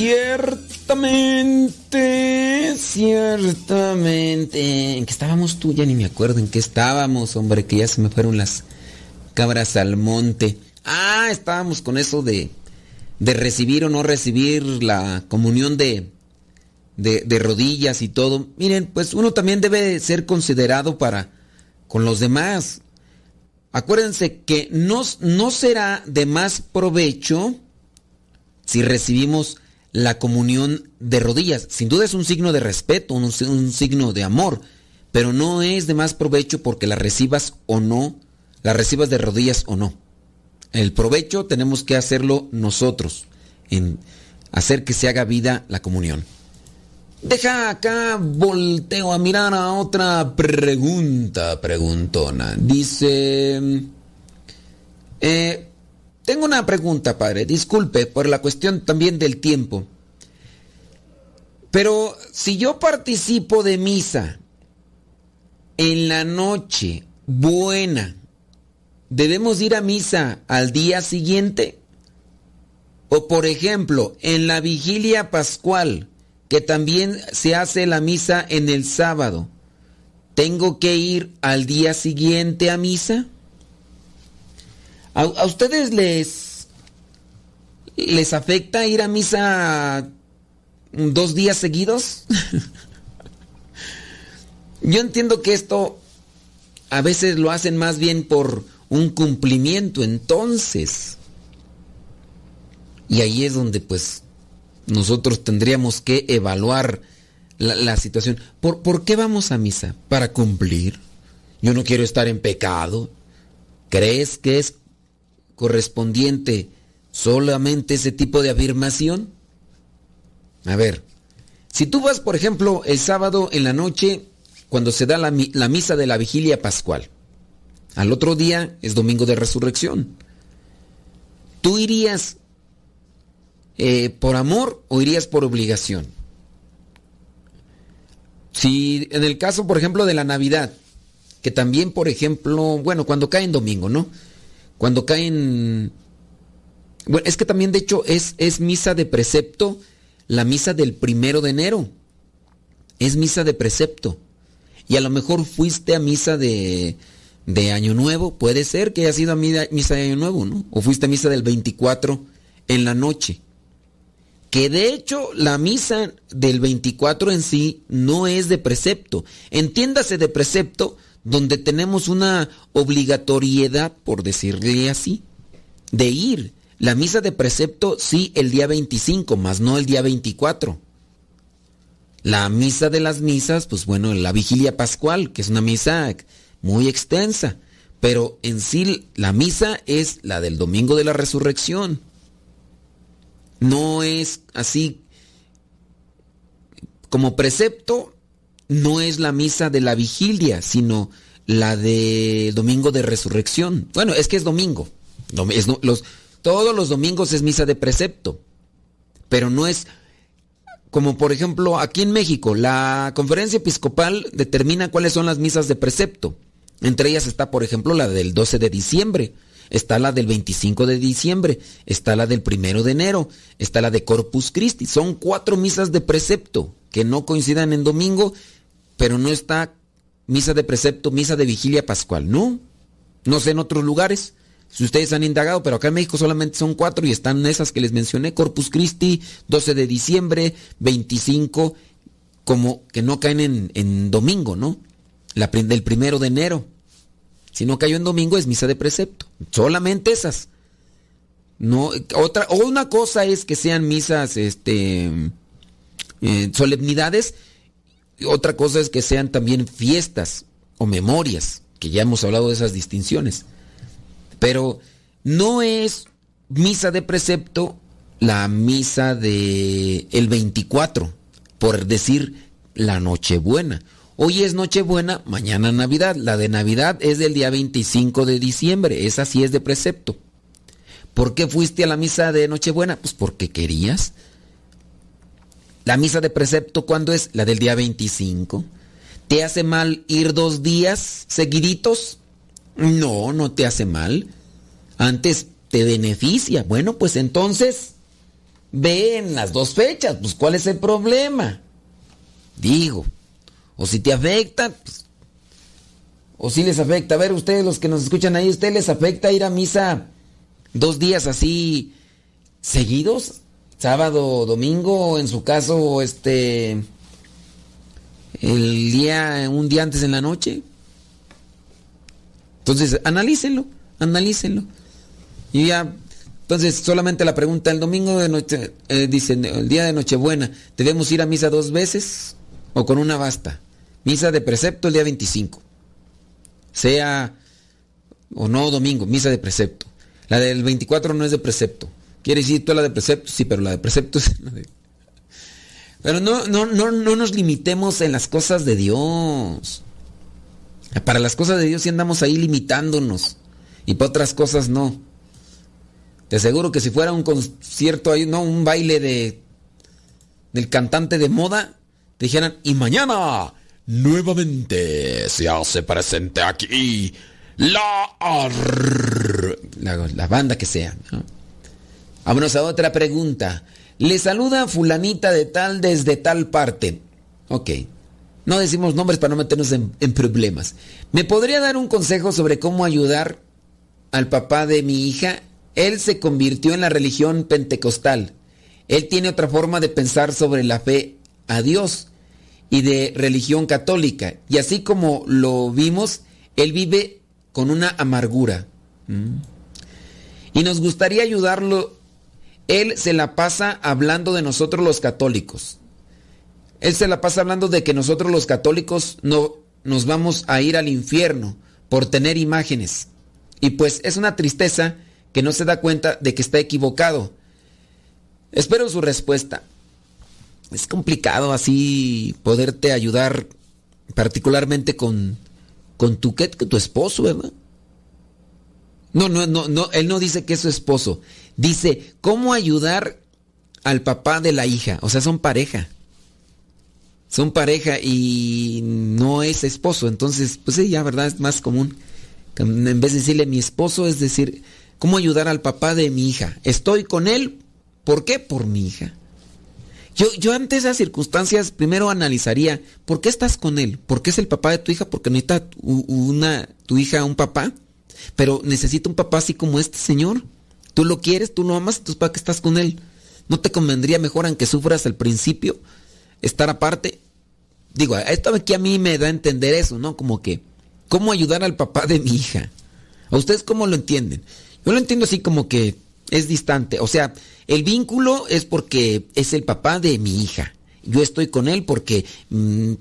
Ciertamente, 0.00 2.74
ciertamente. 2.78 4.96
¿En 4.96 5.04
qué 5.04 5.12
estábamos 5.12 5.58
tú? 5.58 5.74
Ya 5.74 5.84
ni 5.84 5.94
me 5.94 6.06
acuerdo 6.06 6.38
en 6.38 6.48
qué 6.48 6.58
estábamos, 6.58 7.36
hombre, 7.36 7.66
que 7.66 7.76
ya 7.76 7.86
se 7.86 8.00
me 8.00 8.08
fueron 8.08 8.38
las 8.38 8.64
cabras 9.34 9.76
al 9.76 9.98
monte. 9.98 10.56
Ah, 10.86 11.28
estábamos 11.30 11.82
con 11.82 11.98
eso 11.98 12.22
de, 12.22 12.48
de 13.18 13.34
recibir 13.34 13.84
o 13.84 13.90
no 13.90 14.02
recibir 14.02 14.82
la 14.82 15.22
comunión 15.28 15.76
de, 15.76 16.08
de, 16.96 17.38
rodillas 17.38 18.00
y 18.00 18.08
todo. 18.08 18.46
Miren, 18.56 18.86
pues 18.86 19.12
uno 19.12 19.32
también 19.32 19.60
debe 19.60 20.00
ser 20.00 20.24
considerado 20.24 20.96
para 20.96 21.28
con 21.88 22.06
los 22.06 22.20
demás. 22.20 22.80
Acuérdense 23.70 24.40
que 24.46 24.70
no, 24.72 25.02
no 25.20 25.50
será 25.50 26.02
de 26.06 26.24
más 26.24 26.62
provecho 26.62 27.54
si 28.64 28.80
recibimos 28.80 29.58
la 29.92 30.18
comunión 30.18 30.90
de 31.00 31.20
rodillas. 31.20 31.66
Sin 31.70 31.88
duda 31.88 32.04
es 32.04 32.14
un 32.14 32.24
signo 32.24 32.52
de 32.52 32.60
respeto, 32.60 33.14
un, 33.14 33.72
signo 33.72 34.12
de 34.12 34.22
amor, 34.22 34.60
pero 35.12 35.32
no 35.32 35.62
es 35.62 35.86
de 35.86 35.94
más 35.94 36.14
provecho 36.14 36.62
porque 36.62 36.86
la 36.86 36.96
recibas 36.96 37.54
o 37.66 37.80
no, 37.80 38.16
la 38.62 38.72
recibas 38.72 39.10
de 39.10 39.18
rodillas 39.18 39.64
o 39.66 39.76
no. 39.76 39.94
El 40.72 40.92
provecho 40.92 41.46
tenemos 41.46 41.82
que 41.82 41.96
hacerlo 41.96 42.48
nosotros, 42.52 43.24
en 43.70 43.98
hacer 44.52 44.84
que 44.84 44.92
se 44.92 45.08
haga 45.08 45.24
vida 45.24 45.64
la 45.68 45.82
comunión. 45.82 46.24
Deja 47.22 47.68
acá, 47.68 48.16
volteo 48.20 49.12
a 49.12 49.18
mirar 49.18 49.52
a 49.52 49.72
otra 49.72 50.34
pregunta, 50.36 51.60
preguntona. 51.60 52.54
Dice... 52.56 53.60
Eh, 55.22 55.69
tengo 56.30 56.44
una 56.44 56.64
pregunta, 56.64 57.18
padre. 57.18 57.44
Disculpe 57.44 58.06
por 58.06 58.28
la 58.28 58.40
cuestión 58.40 58.84
también 58.84 59.18
del 59.18 59.38
tiempo. 59.38 59.84
Pero 61.72 62.16
si 62.30 62.56
yo 62.56 62.78
participo 62.78 63.64
de 63.64 63.78
misa 63.78 64.38
en 65.76 66.08
la 66.08 66.22
noche 66.22 67.02
buena, 67.26 68.14
¿debemos 69.08 69.60
ir 69.60 69.74
a 69.74 69.80
misa 69.80 70.38
al 70.46 70.70
día 70.70 71.02
siguiente? 71.02 71.80
O 73.08 73.26
por 73.26 73.44
ejemplo, 73.44 74.16
en 74.20 74.46
la 74.46 74.60
vigilia 74.60 75.32
pascual, 75.32 76.06
que 76.48 76.60
también 76.60 77.18
se 77.32 77.56
hace 77.56 77.88
la 77.88 78.00
misa 78.00 78.46
en 78.48 78.68
el 78.68 78.84
sábado, 78.84 79.48
¿tengo 80.36 80.78
que 80.78 80.94
ir 80.94 81.32
al 81.40 81.66
día 81.66 81.92
siguiente 81.92 82.70
a 82.70 82.76
misa? 82.76 83.26
¿A, 85.20 85.44
ustedes 85.44 85.92
les, 85.92 86.68
les 87.96 88.32
afecta 88.32 88.86
ir 88.86 89.02
a 89.02 89.08
misa 89.08 90.08
dos 90.92 91.34
días 91.34 91.58
seguidos? 91.58 92.24
Yo 94.82 95.00
entiendo 95.00 95.42
que 95.42 95.52
esto 95.52 95.98
a 96.88 97.02
veces 97.02 97.38
lo 97.38 97.50
hacen 97.50 97.76
más 97.76 97.98
bien 97.98 98.24
por 98.24 98.64
un 98.88 99.10
cumplimiento, 99.10 100.02
entonces. 100.02 101.18
Y 103.06 103.20
ahí 103.20 103.44
es 103.44 103.52
donde 103.52 103.80
pues 103.80 104.22
nosotros 104.86 105.44
tendríamos 105.44 106.00
que 106.00 106.24
evaluar 106.28 107.02
la, 107.58 107.74
la 107.74 107.98
situación. 107.98 108.38
¿Por, 108.60 108.80
¿Por 108.80 109.04
qué 109.04 109.16
vamos 109.16 109.52
a 109.52 109.58
misa? 109.58 109.94
Para 110.08 110.32
cumplir. 110.32 110.98
Yo 111.60 111.74
no 111.74 111.84
quiero 111.84 112.04
estar 112.04 112.26
en 112.26 112.40
pecado. 112.40 113.10
¿Crees 113.90 114.38
que 114.38 114.58
es 114.58 114.79
correspondiente 115.60 116.70
solamente 117.12 117.92
ese 117.92 118.12
tipo 118.12 118.40
de 118.40 118.48
afirmación? 118.48 119.28
A 120.64 120.74
ver, 120.74 121.04
si 121.70 121.84
tú 121.84 122.00
vas, 122.00 122.18
por 122.18 122.34
ejemplo, 122.34 122.80
el 122.86 122.98
sábado 122.98 123.50
en 123.52 123.64
la 123.64 123.74
noche, 123.74 124.24
cuando 124.70 124.90
se 124.90 125.04
da 125.04 125.18
la, 125.18 125.30
misa 125.30 125.96
de 125.96 126.06
la 126.06 126.16
vigilia 126.16 126.62
pascual, 126.62 127.10
al 127.94 128.10
otro 128.10 128.36
día 128.36 128.78
es 128.80 128.94
domingo 128.94 129.26
de 129.26 129.34
resurrección, 129.34 130.16
¿tú 131.60 131.76
irías 131.76 132.38
eh, 133.76 134.08
por 134.08 134.36
amor 134.36 134.82
o 134.88 135.02
irías 135.02 135.26
por 135.26 135.44
obligación? 135.44 136.06
Si 138.52 139.08
en 139.10 139.24
el 139.24 139.36
caso, 139.36 139.66
por 139.66 139.76
ejemplo, 139.76 140.06
de 140.06 140.14
la 140.14 140.24
Navidad, 140.24 140.72
que 141.42 141.50
también, 141.50 141.92
por 141.92 142.08
ejemplo, 142.08 142.78
bueno, 142.78 143.04
cuando 143.04 143.28
cae 143.28 143.44
en 143.44 143.52
domingo, 143.52 143.90
¿no? 143.90 144.08
Cuando 144.80 145.04
caen 145.04 145.92
Bueno, 147.06 147.26
es 147.26 147.36
que 147.36 147.44
también 147.44 147.70
de 147.70 147.80
hecho 147.80 148.02
es, 148.06 148.34
es 148.38 148.60
misa 148.60 148.94
de 148.94 149.04
precepto 149.04 149.78
la 150.26 150.44
misa 150.44 150.72
del 150.72 150.94
primero 150.94 151.42
de 151.42 151.50
enero. 151.50 151.90
Es 152.98 153.16
misa 153.16 153.44
de 153.44 153.52
precepto. 153.52 154.16
Y 154.88 154.96
a 154.96 155.02
lo 155.02 155.10
mejor 155.10 155.44
fuiste 155.44 155.94
a 155.94 155.98
misa 155.98 156.38
de, 156.38 156.96
de 157.44 157.72
Año 157.72 157.92
Nuevo. 157.92 158.38
Puede 158.38 158.64
ser 158.64 158.94
que 158.94 159.02
haya 159.02 159.12
sido 159.12 159.32
a 159.32 159.36
misa 159.36 159.94
de 159.96 160.02
Año 160.02 160.16
Nuevo, 160.16 160.46
¿no? 160.46 160.64
O 160.70 160.80
fuiste 160.80 161.04
a 161.04 161.10
misa 161.10 161.28
del 161.28 161.42
24 161.42 162.24
en 162.68 162.84
la 162.86 162.94
noche. 162.94 163.42
Que 164.48 164.70
de 164.70 164.94
hecho 164.94 165.28
la 165.34 165.58
misa 165.58 166.14
del 166.30 166.58
24 166.58 167.32
en 167.32 167.42
sí 167.42 167.82
no 167.88 168.26
es 168.26 168.48
de 168.48 168.56
precepto. 168.56 169.26
Entiéndase 169.50 170.16
de 170.16 170.28
precepto 170.28 170.96
donde 171.24 171.58
tenemos 171.58 172.08
una 172.08 172.48
obligatoriedad, 172.72 173.92
por 174.04 174.22
decirle 174.22 174.90
así, 174.90 175.22
de 175.92 176.06
ir. 176.08 176.54
La 176.78 176.94
misa 176.94 177.20
de 177.20 177.32
precepto 177.32 177.96
sí 177.98 178.32
el 178.34 178.50
día 178.50 178.66
25, 178.66 179.36
más 179.36 179.60
no 179.60 179.76
el 179.76 179.84
día 179.84 180.00
24. 180.00 180.80
La 182.22 182.48
misa 182.48 182.90
de 182.90 183.00
las 183.00 183.20
misas, 183.20 183.66
pues 183.66 183.86
bueno, 183.86 184.14
la 184.14 184.32
vigilia 184.32 184.76
pascual, 184.76 185.32
que 185.32 185.42
es 185.42 185.48
una 185.48 185.60
misa 185.60 186.14
muy 186.62 186.88
extensa, 186.88 187.56
pero 188.00 188.38
en 188.42 188.60
sí 188.60 189.08
la 189.14 189.32
misa 189.32 189.80
es 189.86 190.20
la 190.22 190.40
del 190.40 190.56
domingo 190.56 190.96
de 190.96 191.04
la 191.04 191.12
resurrección. 191.12 192.00
No 193.60 194.02
es 194.02 194.40
así 194.54 195.02
como 197.10 197.36
precepto, 197.36 198.14
no 198.70 199.00
es 199.00 199.18
la 199.18 199.32
misa 199.32 199.68
de 199.68 199.80
la 199.80 199.96
vigilia, 199.96 200.62
sino 200.62 201.10
la 201.44 201.76
de 201.76 202.52
domingo 202.54 202.92
de 202.92 203.02
resurrección. 203.02 203.88
Bueno, 203.92 204.14
es 204.14 204.28
que 204.28 204.36
es 204.36 204.44
domingo. 204.44 204.88
los, 205.82 206.04
todos 206.40 206.74
los 206.74 206.88
domingos 206.88 207.32
es 207.32 207.42
misa 207.42 207.66
de 207.66 207.74
precepto, 207.74 208.40
pero 209.28 209.50
no 209.50 209.66
es 209.66 209.88
como 210.90 211.16
por 211.18 211.32
ejemplo 211.32 211.78
aquí 211.80 212.02
en 212.02 212.12
México, 212.12 212.54
la 212.54 213.12
conferencia 213.14 213.56
episcopal 213.56 214.26
determina 214.32 214.90
cuáles 214.90 215.12
son 215.12 215.26
las 215.26 215.38
misas 215.38 215.66
de 215.66 215.74
precepto. 215.74 216.36
Entre 216.80 217.10
ellas 217.10 217.26
está, 217.26 217.50
por 217.50 217.64
ejemplo, 217.64 217.94
la 217.94 218.08
del 218.08 218.34
12 218.34 218.58
de 218.58 218.70
diciembre, 218.70 219.34
está 219.68 219.98
la 219.98 220.12
del 220.12 220.26
25 220.26 220.86
de 220.86 220.98
diciembre, 220.98 221.58
está 221.86 222.14
la 222.14 222.26
del 222.26 222.42
1 222.44 222.84
de 222.84 222.92
enero, 222.92 223.28
está 223.58 223.80
la 223.80 223.90
de 223.90 224.04
Corpus 224.04 224.52
Christi. 224.52 224.86
Son 224.86 225.14
cuatro 225.14 225.56
misas 225.56 225.90
de 225.90 226.00
precepto 226.00 226.74
que 226.90 227.04
no 227.04 227.24
coincidan 227.24 227.72
en 227.72 227.84
domingo, 227.84 228.32
pero 229.00 229.16
no 229.16 229.30
está 229.30 229.72
misa 230.26 230.52
de 230.52 230.62
precepto, 230.62 231.10
misa 231.10 231.34
de 231.34 231.46
vigilia 231.46 231.86
pascual, 231.86 232.30
¿no? 232.30 232.60
No 233.24 233.40
sé 233.40 233.52
en 233.52 233.58
otros 233.58 233.82
lugares 233.82 234.34
si 234.68 234.84
ustedes 234.84 235.14
han 235.14 235.24
indagado, 235.24 235.62
pero 235.62 235.76
acá 235.76 235.88
en 235.88 235.94
México 235.94 236.18
solamente 236.18 236.58
son 236.58 236.74
cuatro 236.74 237.06
y 237.06 237.10
están 237.10 237.46
esas 237.46 237.72
que 237.72 237.80
les 237.80 237.92
mencioné, 237.92 238.34
Corpus 238.34 238.68
Christi, 238.68 239.22
12 239.48 239.72
de 239.72 239.86
diciembre, 239.86 240.54
25, 240.80 241.74
como 242.44 242.86
que 242.88 243.00
no 243.00 243.20
caen 243.20 243.70
en, 243.72 244.10
domingo, 244.10 244.54
¿no? 244.54 244.76
La, 245.32 245.46
del 245.46 245.82
primero 245.82 246.18
de 246.18 246.26
enero. 246.26 246.66
Si 247.52 247.64
no 247.64 247.78
cayó 247.78 247.96
en 247.96 248.04
domingo 248.04 248.36
es 248.36 248.46
misa 248.46 248.66
de 248.66 248.76
precepto. 248.76 249.24
Solamente 249.50 250.12
esas. 250.12 250.48
No, 251.58 251.90
otra, 252.16 252.46
o 252.50 252.56
una 252.66 252.90
cosa 252.90 253.24
es 253.24 253.46
que 253.46 253.56
sean 253.56 253.88
misas, 253.88 254.36
este, 254.36 255.10
eh, 256.20 256.50
solemnidades, 256.52 257.34
otra 258.26 258.56
cosa 258.56 258.80
es 258.80 258.90
que 258.90 259.02
sean 259.02 259.30
también 259.30 259.66
fiestas 259.66 260.44
o 260.78 260.86
memorias, 260.86 261.62
que 261.78 261.90
ya 261.90 262.02
hemos 262.02 262.24
hablado 262.24 262.48
de 262.48 262.54
esas 262.54 262.72
distinciones. 262.72 263.46
Pero 264.38 264.80
no 265.24 265.62
es 265.62 266.06
misa 266.48 266.90
de 266.90 267.02
precepto 267.02 267.76
la 268.18 268.46
misa 268.48 269.14
de 269.14 270.06
el 270.12 270.28
24, 270.28 271.12
por 271.58 271.86
decir 271.86 272.50
la 272.74 273.00
Nochebuena. 273.00 273.82
Hoy 274.16 274.42
es 274.42 274.52
Nochebuena, 274.52 275.22
mañana 275.24 275.72
Navidad. 275.72 276.16
La 276.16 276.36
de 276.36 276.48
Navidad 276.48 276.98
es 277.00 277.18
del 277.18 277.32
día 277.32 277.48
25 277.48 278.26
de 278.26 278.38
diciembre, 278.38 279.06
esa 279.06 279.24
sí 279.24 279.42
es 279.42 279.52
de 279.52 279.60
precepto. 279.60 280.18
¿Por 281.14 281.34
qué 281.34 281.48
fuiste 281.48 281.84
a 281.84 281.86
la 281.86 281.96
misa 281.96 282.30
de 282.30 282.46
Nochebuena? 282.46 282.96
Pues 282.96 283.14
porque 283.14 283.50
querías. 283.50 284.12
La 285.90 285.96
misa 285.96 286.20
de 286.20 286.30
precepto, 286.30 286.86
¿cuándo 286.86 287.12
es? 287.12 287.30
La 287.32 287.44
del 287.44 287.58
día 287.58 287.74
25. 287.74 288.64
¿Te 289.26 289.42
hace 289.42 289.64
mal 289.64 290.04
ir 290.06 290.34
dos 290.34 290.62
días 290.62 291.24
seguiditos? 291.26 292.18
No, 292.76 293.32
no 293.32 293.50
te 293.50 293.66
hace 293.66 293.86
mal. 293.86 294.28
Antes 294.98 295.48
te 295.68 295.82
beneficia. 295.82 296.62
Bueno, 296.62 296.96
pues 296.96 297.16
entonces 297.16 297.94
ve 298.70 299.18
en 299.18 299.34
las 299.34 299.52
dos 299.52 299.74
fechas. 299.74 300.18
Pues 300.20 300.36
¿cuál 300.36 300.54
es 300.54 300.68
el 300.68 300.78
problema? 300.78 301.60
Digo. 302.56 303.04
O 303.76 303.84
si 303.84 303.98
te 303.98 304.12
afecta, 304.12 304.70
pues, 304.70 305.06
o 306.38 306.50
si 306.50 306.62
les 306.62 306.78
afecta. 306.78 307.16
A 307.16 307.18
ver, 307.18 307.32
ustedes 307.32 307.64
los 307.64 307.80
que 307.80 307.88
nos 307.88 308.04
escuchan 308.04 308.36
ahí, 308.36 308.48
¿ustedes 308.48 308.74
les 308.74 308.88
afecta 308.88 309.32
ir 309.32 309.42
a 309.42 309.50
misa 309.50 310.06
dos 310.72 311.00
días 311.00 311.26
así 311.26 311.94
seguidos? 312.60 313.40
Sábado, 313.80 314.44
domingo, 314.44 315.18
en 315.18 315.26
su 315.26 315.42
caso, 315.42 316.02
este, 316.02 316.72
el 318.42 318.92
día, 318.92 319.48
un 319.50 319.70
día 319.70 319.84
antes 319.84 320.02
en 320.02 320.10
la 320.10 320.20
noche. 320.20 320.62
Entonces, 322.58 323.00
analícenlo, 323.04 323.64
analícenlo. 323.98 324.64
Y 325.54 325.68
ya, 325.68 325.94
entonces 326.42 326.74
solamente 326.74 327.24
la 327.24 327.34
pregunta, 327.34 327.70
el 327.70 327.80
domingo 327.80 328.18
de 328.18 328.28
noche, 328.28 328.74
eh, 328.88 329.06
dicen, 329.06 329.46
el 329.46 329.66
día 329.66 329.86
de 329.86 329.94
Nochebuena, 329.94 330.52
¿debemos 330.76 331.10
ir 331.10 331.22
a 331.22 331.26
misa 331.26 331.48
dos 331.48 331.72
veces 331.72 332.36
o 332.74 332.84
con 332.84 332.98
una 332.98 333.16
basta? 333.16 333.60
Misa 334.04 334.30
de 334.30 334.42
precepto 334.42 334.88
el 334.88 334.94
día 334.94 335.04
25. 335.04 335.62
Sea 336.72 337.34
o 338.34 338.46
no 338.46 338.70
domingo, 338.70 339.06
misa 339.06 339.30
de 339.30 339.38
precepto. 339.38 339.86
La 340.28 340.38
del 340.38 340.62
24 340.64 341.14
no 341.14 341.24
es 341.24 341.30
de 341.30 341.38
precepto. 341.38 341.88
¿Quiere 342.22 342.40
decir 342.40 342.64
tú 342.64 342.74
la 342.74 342.82
de 342.82 342.90
precepto? 342.90 343.30
Sí, 343.30 343.44
pero 343.44 343.62
la 343.62 343.70
de 343.70 343.78
precepto 343.78 344.18
es 344.18 344.40
la 344.40 344.50
de... 344.50 344.66
Pero 346.02 346.20
no, 346.20 346.46
no, 346.46 346.66
no, 346.66 346.90
no 346.90 347.16
nos 347.16 347.34
limitemos 347.34 348.00
en 348.00 348.12
las 348.12 348.26
cosas 348.26 348.64
de 348.64 348.76
Dios. 348.76 349.82
Para 351.04 351.18
las 351.18 351.36
cosas 351.36 351.58
de 351.58 351.66
Dios 351.66 351.82
sí 351.82 351.88
andamos 351.90 352.22
ahí 352.22 352.36
limitándonos. 352.36 353.36
Y 353.86 353.94
para 353.94 354.08
otras 354.08 354.32
cosas 354.32 354.68
no. 354.68 354.98
Te 356.28 356.36
aseguro 356.36 356.72
que 356.72 356.80
si 356.80 356.90
fuera 356.90 357.12
un 357.12 357.22
concierto 357.22 358.12
ahí, 358.12 358.24
no, 358.24 358.42
un 358.42 358.64
baile 358.64 359.00
de 359.00 359.40
del 360.52 360.68
cantante 360.68 361.18
de 361.18 361.28
moda, 361.28 361.74
te 362.18 362.26
dijeran, 362.26 362.56
y 362.62 362.74
mañana 362.74 363.52
nuevamente 363.86 365.28
se 365.28 365.48
hace 365.48 365.82
presente 365.82 366.42
aquí 366.42 367.14
la, 367.56 368.10
la, 369.80 370.26
banda 370.26 370.56
que 370.56 370.66
sea. 370.66 370.96
Vámonos 372.30 372.54
a 372.54 372.62
otra 372.62 372.92
pregunta. 372.92 373.64
Le 373.98 374.16
saluda 374.20 374.68
fulanita 374.68 375.32
de 375.32 375.46
tal 375.46 375.80
desde 375.80 376.16
tal 376.16 376.46
parte. 376.46 377.00
Ok. 377.48 377.70
No 378.46 378.60
decimos 378.60 378.94
nombres 378.94 379.18
para 379.18 379.32
no 379.32 379.36
meternos 379.36 379.72
en, 379.72 379.90
problemas. 380.12 380.76
¿Me 381.10 381.24
podría 381.24 381.58
dar 381.58 381.76
un 381.76 381.88
consejo 381.88 382.30
sobre 382.30 382.60
cómo 382.60 382.84
ayudar 382.84 383.40
al 384.12 384.28
papá 384.28 384.68
de 384.68 384.84
mi 384.84 385.08
hija? 385.08 385.42
Él 385.74 385.98
se 385.98 386.20
convirtió 386.20 386.72
en 386.72 386.82
la 386.82 386.88
religión 386.88 387.42
pentecostal. 387.42 388.32
Él 388.86 389.08
tiene 389.08 389.28
otra 389.28 389.48
forma 389.48 389.80
de 389.80 389.88
pensar 389.88 390.32
sobre 390.32 390.62
la 390.62 390.78
fe 390.78 391.16
a 391.48 391.62
Dios 391.62 392.06
y 392.70 392.82
de 392.82 393.12
religión 393.16 393.66
católica. 393.66 394.36
Y 394.48 394.58
así 394.58 394.82
como 394.84 395.24
lo 395.26 395.72
vimos, 395.72 396.20
él 396.54 396.72
vive 396.72 397.22
con 397.50 397.72
una 397.72 397.92
amargura. 397.98 398.68
Mm. 399.08 399.34
Y 400.52 400.62
nos 400.62 400.80
gustaría 400.80 401.24
ayudarlo. 401.24 401.98
Él 402.70 402.96
se 402.96 403.12
la 403.12 403.34
pasa 403.34 403.80
hablando 403.82 404.32
de 404.32 404.42
nosotros 404.42 404.84
los 404.84 405.00
católicos. 405.00 405.78
Él 406.80 406.94
se 406.94 407.08
la 407.08 407.20
pasa 407.20 407.40
hablando 407.40 407.66
de 407.66 407.82
que 407.82 407.94
nosotros 407.94 408.30
los 408.30 408.46
católicos 408.46 409.18
no 409.22 409.56
nos 409.82 410.06
vamos 410.06 410.44
a 410.46 410.62
ir 410.62 410.76
al 410.76 410.86
infierno 410.86 411.56
por 411.88 412.06
tener 412.06 412.36
imágenes. 412.36 413.08
Y 413.60 413.70
pues 413.70 414.00
es 414.04 414.16
una 414.16 414.36
tristeza 414.36 414.98
que 415.32 415.42
no 415.42 415.50
se 415.50 415.64
da 415.64 415.80
cuenta 415.80 416.16
de 416.20 416.32
que 416.32 416.42
está 416.42 416.60
equivocado. 416.60 417.32
Espero 418.52 418.88
su 418.88 419.00
respuesta. 419.00 419.64
Es 420.70 420.86
complicado 420.86 421.52
así 421.52 422.36
poderte 422.44 422.92
ayudar 422.92 423.48
particularmente 424.14 424.94
con, 424.94 425.38
con 425.96 426.18
tu, 426.18 426.34
tu 426.34 426.76
esposo, 426.76 427.24
¿verdad? 427.24 427.50
No, 429.12 429.28
no, 429.28 429.46
no, 429.46 429.68
no, 429.68 429.90
él 429.92 430.08
no 430.08 430.18
dice 430.18 430.44
que 430.44 430.54
es 430.54 430.60
su 430.60 430.68
esposo. 430.68 431.20
Dice, 431.56 432.14
¿cómo 432.20 432.52
ayudar 432.52 433.18
al 433.84 434.02
papá 434.02 434.40
de 434.40 434.52
la 434.52 434.66
hija? 434.66 434.98
O 435.02 435.08
sea, 435.10 435.20
son 435.20 435.38
pareja 435.38 435.88
son 437.28 437.52
pareja 437.52 438.00
y 438.00 438.80
no 438.82 439.44
es 439.44 439.62
esposo. 439.62 440.08
Entonces, 440.08 440.58
pues 440.64 440.76
sí, 440.76 440.88
ya, 440.88 441.04
¿verdad? 441.04 441.28
Es 441.28 441.38
más 441.38 441.60
común. 441.60 441.96
En 442.56 443.00
vez 443.00 443.12
de 443.12 443.20
decirle 443.20 443.46
mi 443.46 443.60
esposo, 443.60 444.08
es 444.08 444.18
decir, 444.18 444.64
¿Cómo 445.00 445.16
ayudar 445.16 445.48
al 445.48 445.62
papá 445.62 445.94
de 445.94 446.10
mi 446.10 446.28
hija? 446.28 446.58
Estoy 446.62 447.04
con 447.04 447.26
él. 447.26 447.58
¿Por 448.04 448.26
qué? 448.26 448.38
Por 448.38 448.66
mi 448.66 448.86
hija. 448.86 449.14
Yo, 450.14 450.26
yo 450.38 450.52
ante 450.52 450.76
esas 450.76 450.98
circunstancias 450.98 451.70
primero 451.70 452.10
analizaría, 452.10 452.82
¿por 453.06 453.22
qué 453.22 453.30
estás 453.30 453.56
con 453.56 453.78
él? 453.78 453.98
¿Por 453.98 454.20
qué 454.20 454.28
es 454.28 454.38
el 454.38 454.46
papá 454.46 454.72
de 454.72 454.78
tu 454.78 454.92
hija? 454.92 455.08
Porque 455.08 455.30
necesita 455.30 455.66
una, 455.80 456.68
tu 456.84 456.98
hija 456.98 457.24
un 457.24 457.34
papá, 457.34 457.72
pero 458.36 458.60
necesita 458.64 459.08
un 459.08 459.14
papá 459.14 459.38
así 459.38 459.54
como 459.54 459.78
este 459.80 459.98
señor. 459.98 460.42
Tú 460.94 461.04
lo 461.04 461.20
quieres, 461.20 461.54
tú 461.54 461.64
lo 461.64 461.74
amas, 461.76 461.98
entonces 461.98 462.16
¿para 462.16 462.32
qué 462.32 462.38
estás 462.38 462.60
con 462.60 462.78
él? 462.78 462.98
¿No 463.48 463.60
te 463.60 463.72
convendría 463.72 464.18
mejor 464.18 464.46
aunque 464.46 464.66
sufras 464.66 465.06
al 465.06 465.14
principio 465.14 465.78
estar 466.42 466.70
aparte? 466.70 467.20
Digo, 467.94 468.16
esto 468.18 468.54
aquí 468.54 468.74
a 468.74 468.78
mí 468.78 468.98
me 468.98 469.18
da 469.18 469.26
a 469.26 469.30
entender 469.30 469.74
eso, 469.74 469.98
¿no? 469.98 470.16
Como 470.16 470.42
que, 470.42 470.60
¿cómo 471.08 471.32
ayudar 471.32 471.64
al 471.64 471.76
papá 471.76 472.06
de 472.06 472.20
mi 472.20 472.34
hija? 472.34 472.70
¿A 473.30 473.36
ustedes 473.36 473.62
cómo 473.62 473.86
lo 473.86 473.94
entienden? 473.94 474.42
Yo 474.84 474.92
lo 474.92 474.98
entiendo 474.98 475.24
así 475.24 475.40
como 475.40 475.68
que 475.68 475.96
es 476.30 476.48
distante. 476.48 477.00
O 477.00 477.06
sea, 477.06 477.34
el 477.66 477.82
vínculo 477.82 478.46
es 478.48 478.64
porque 478.64 479.26
es 479.34 479.52
el 479.52 479.64
papá 479.64 480.00
de 480.00 480.18
mi 480.18 480.42
hija. 480.42 480.72
Yo 481.02 481.22
estoy 481.22 481.48
con 481.48 481.68
él 481.68 481.84
porque, 481.84 482.24
mm, 482.50 482.92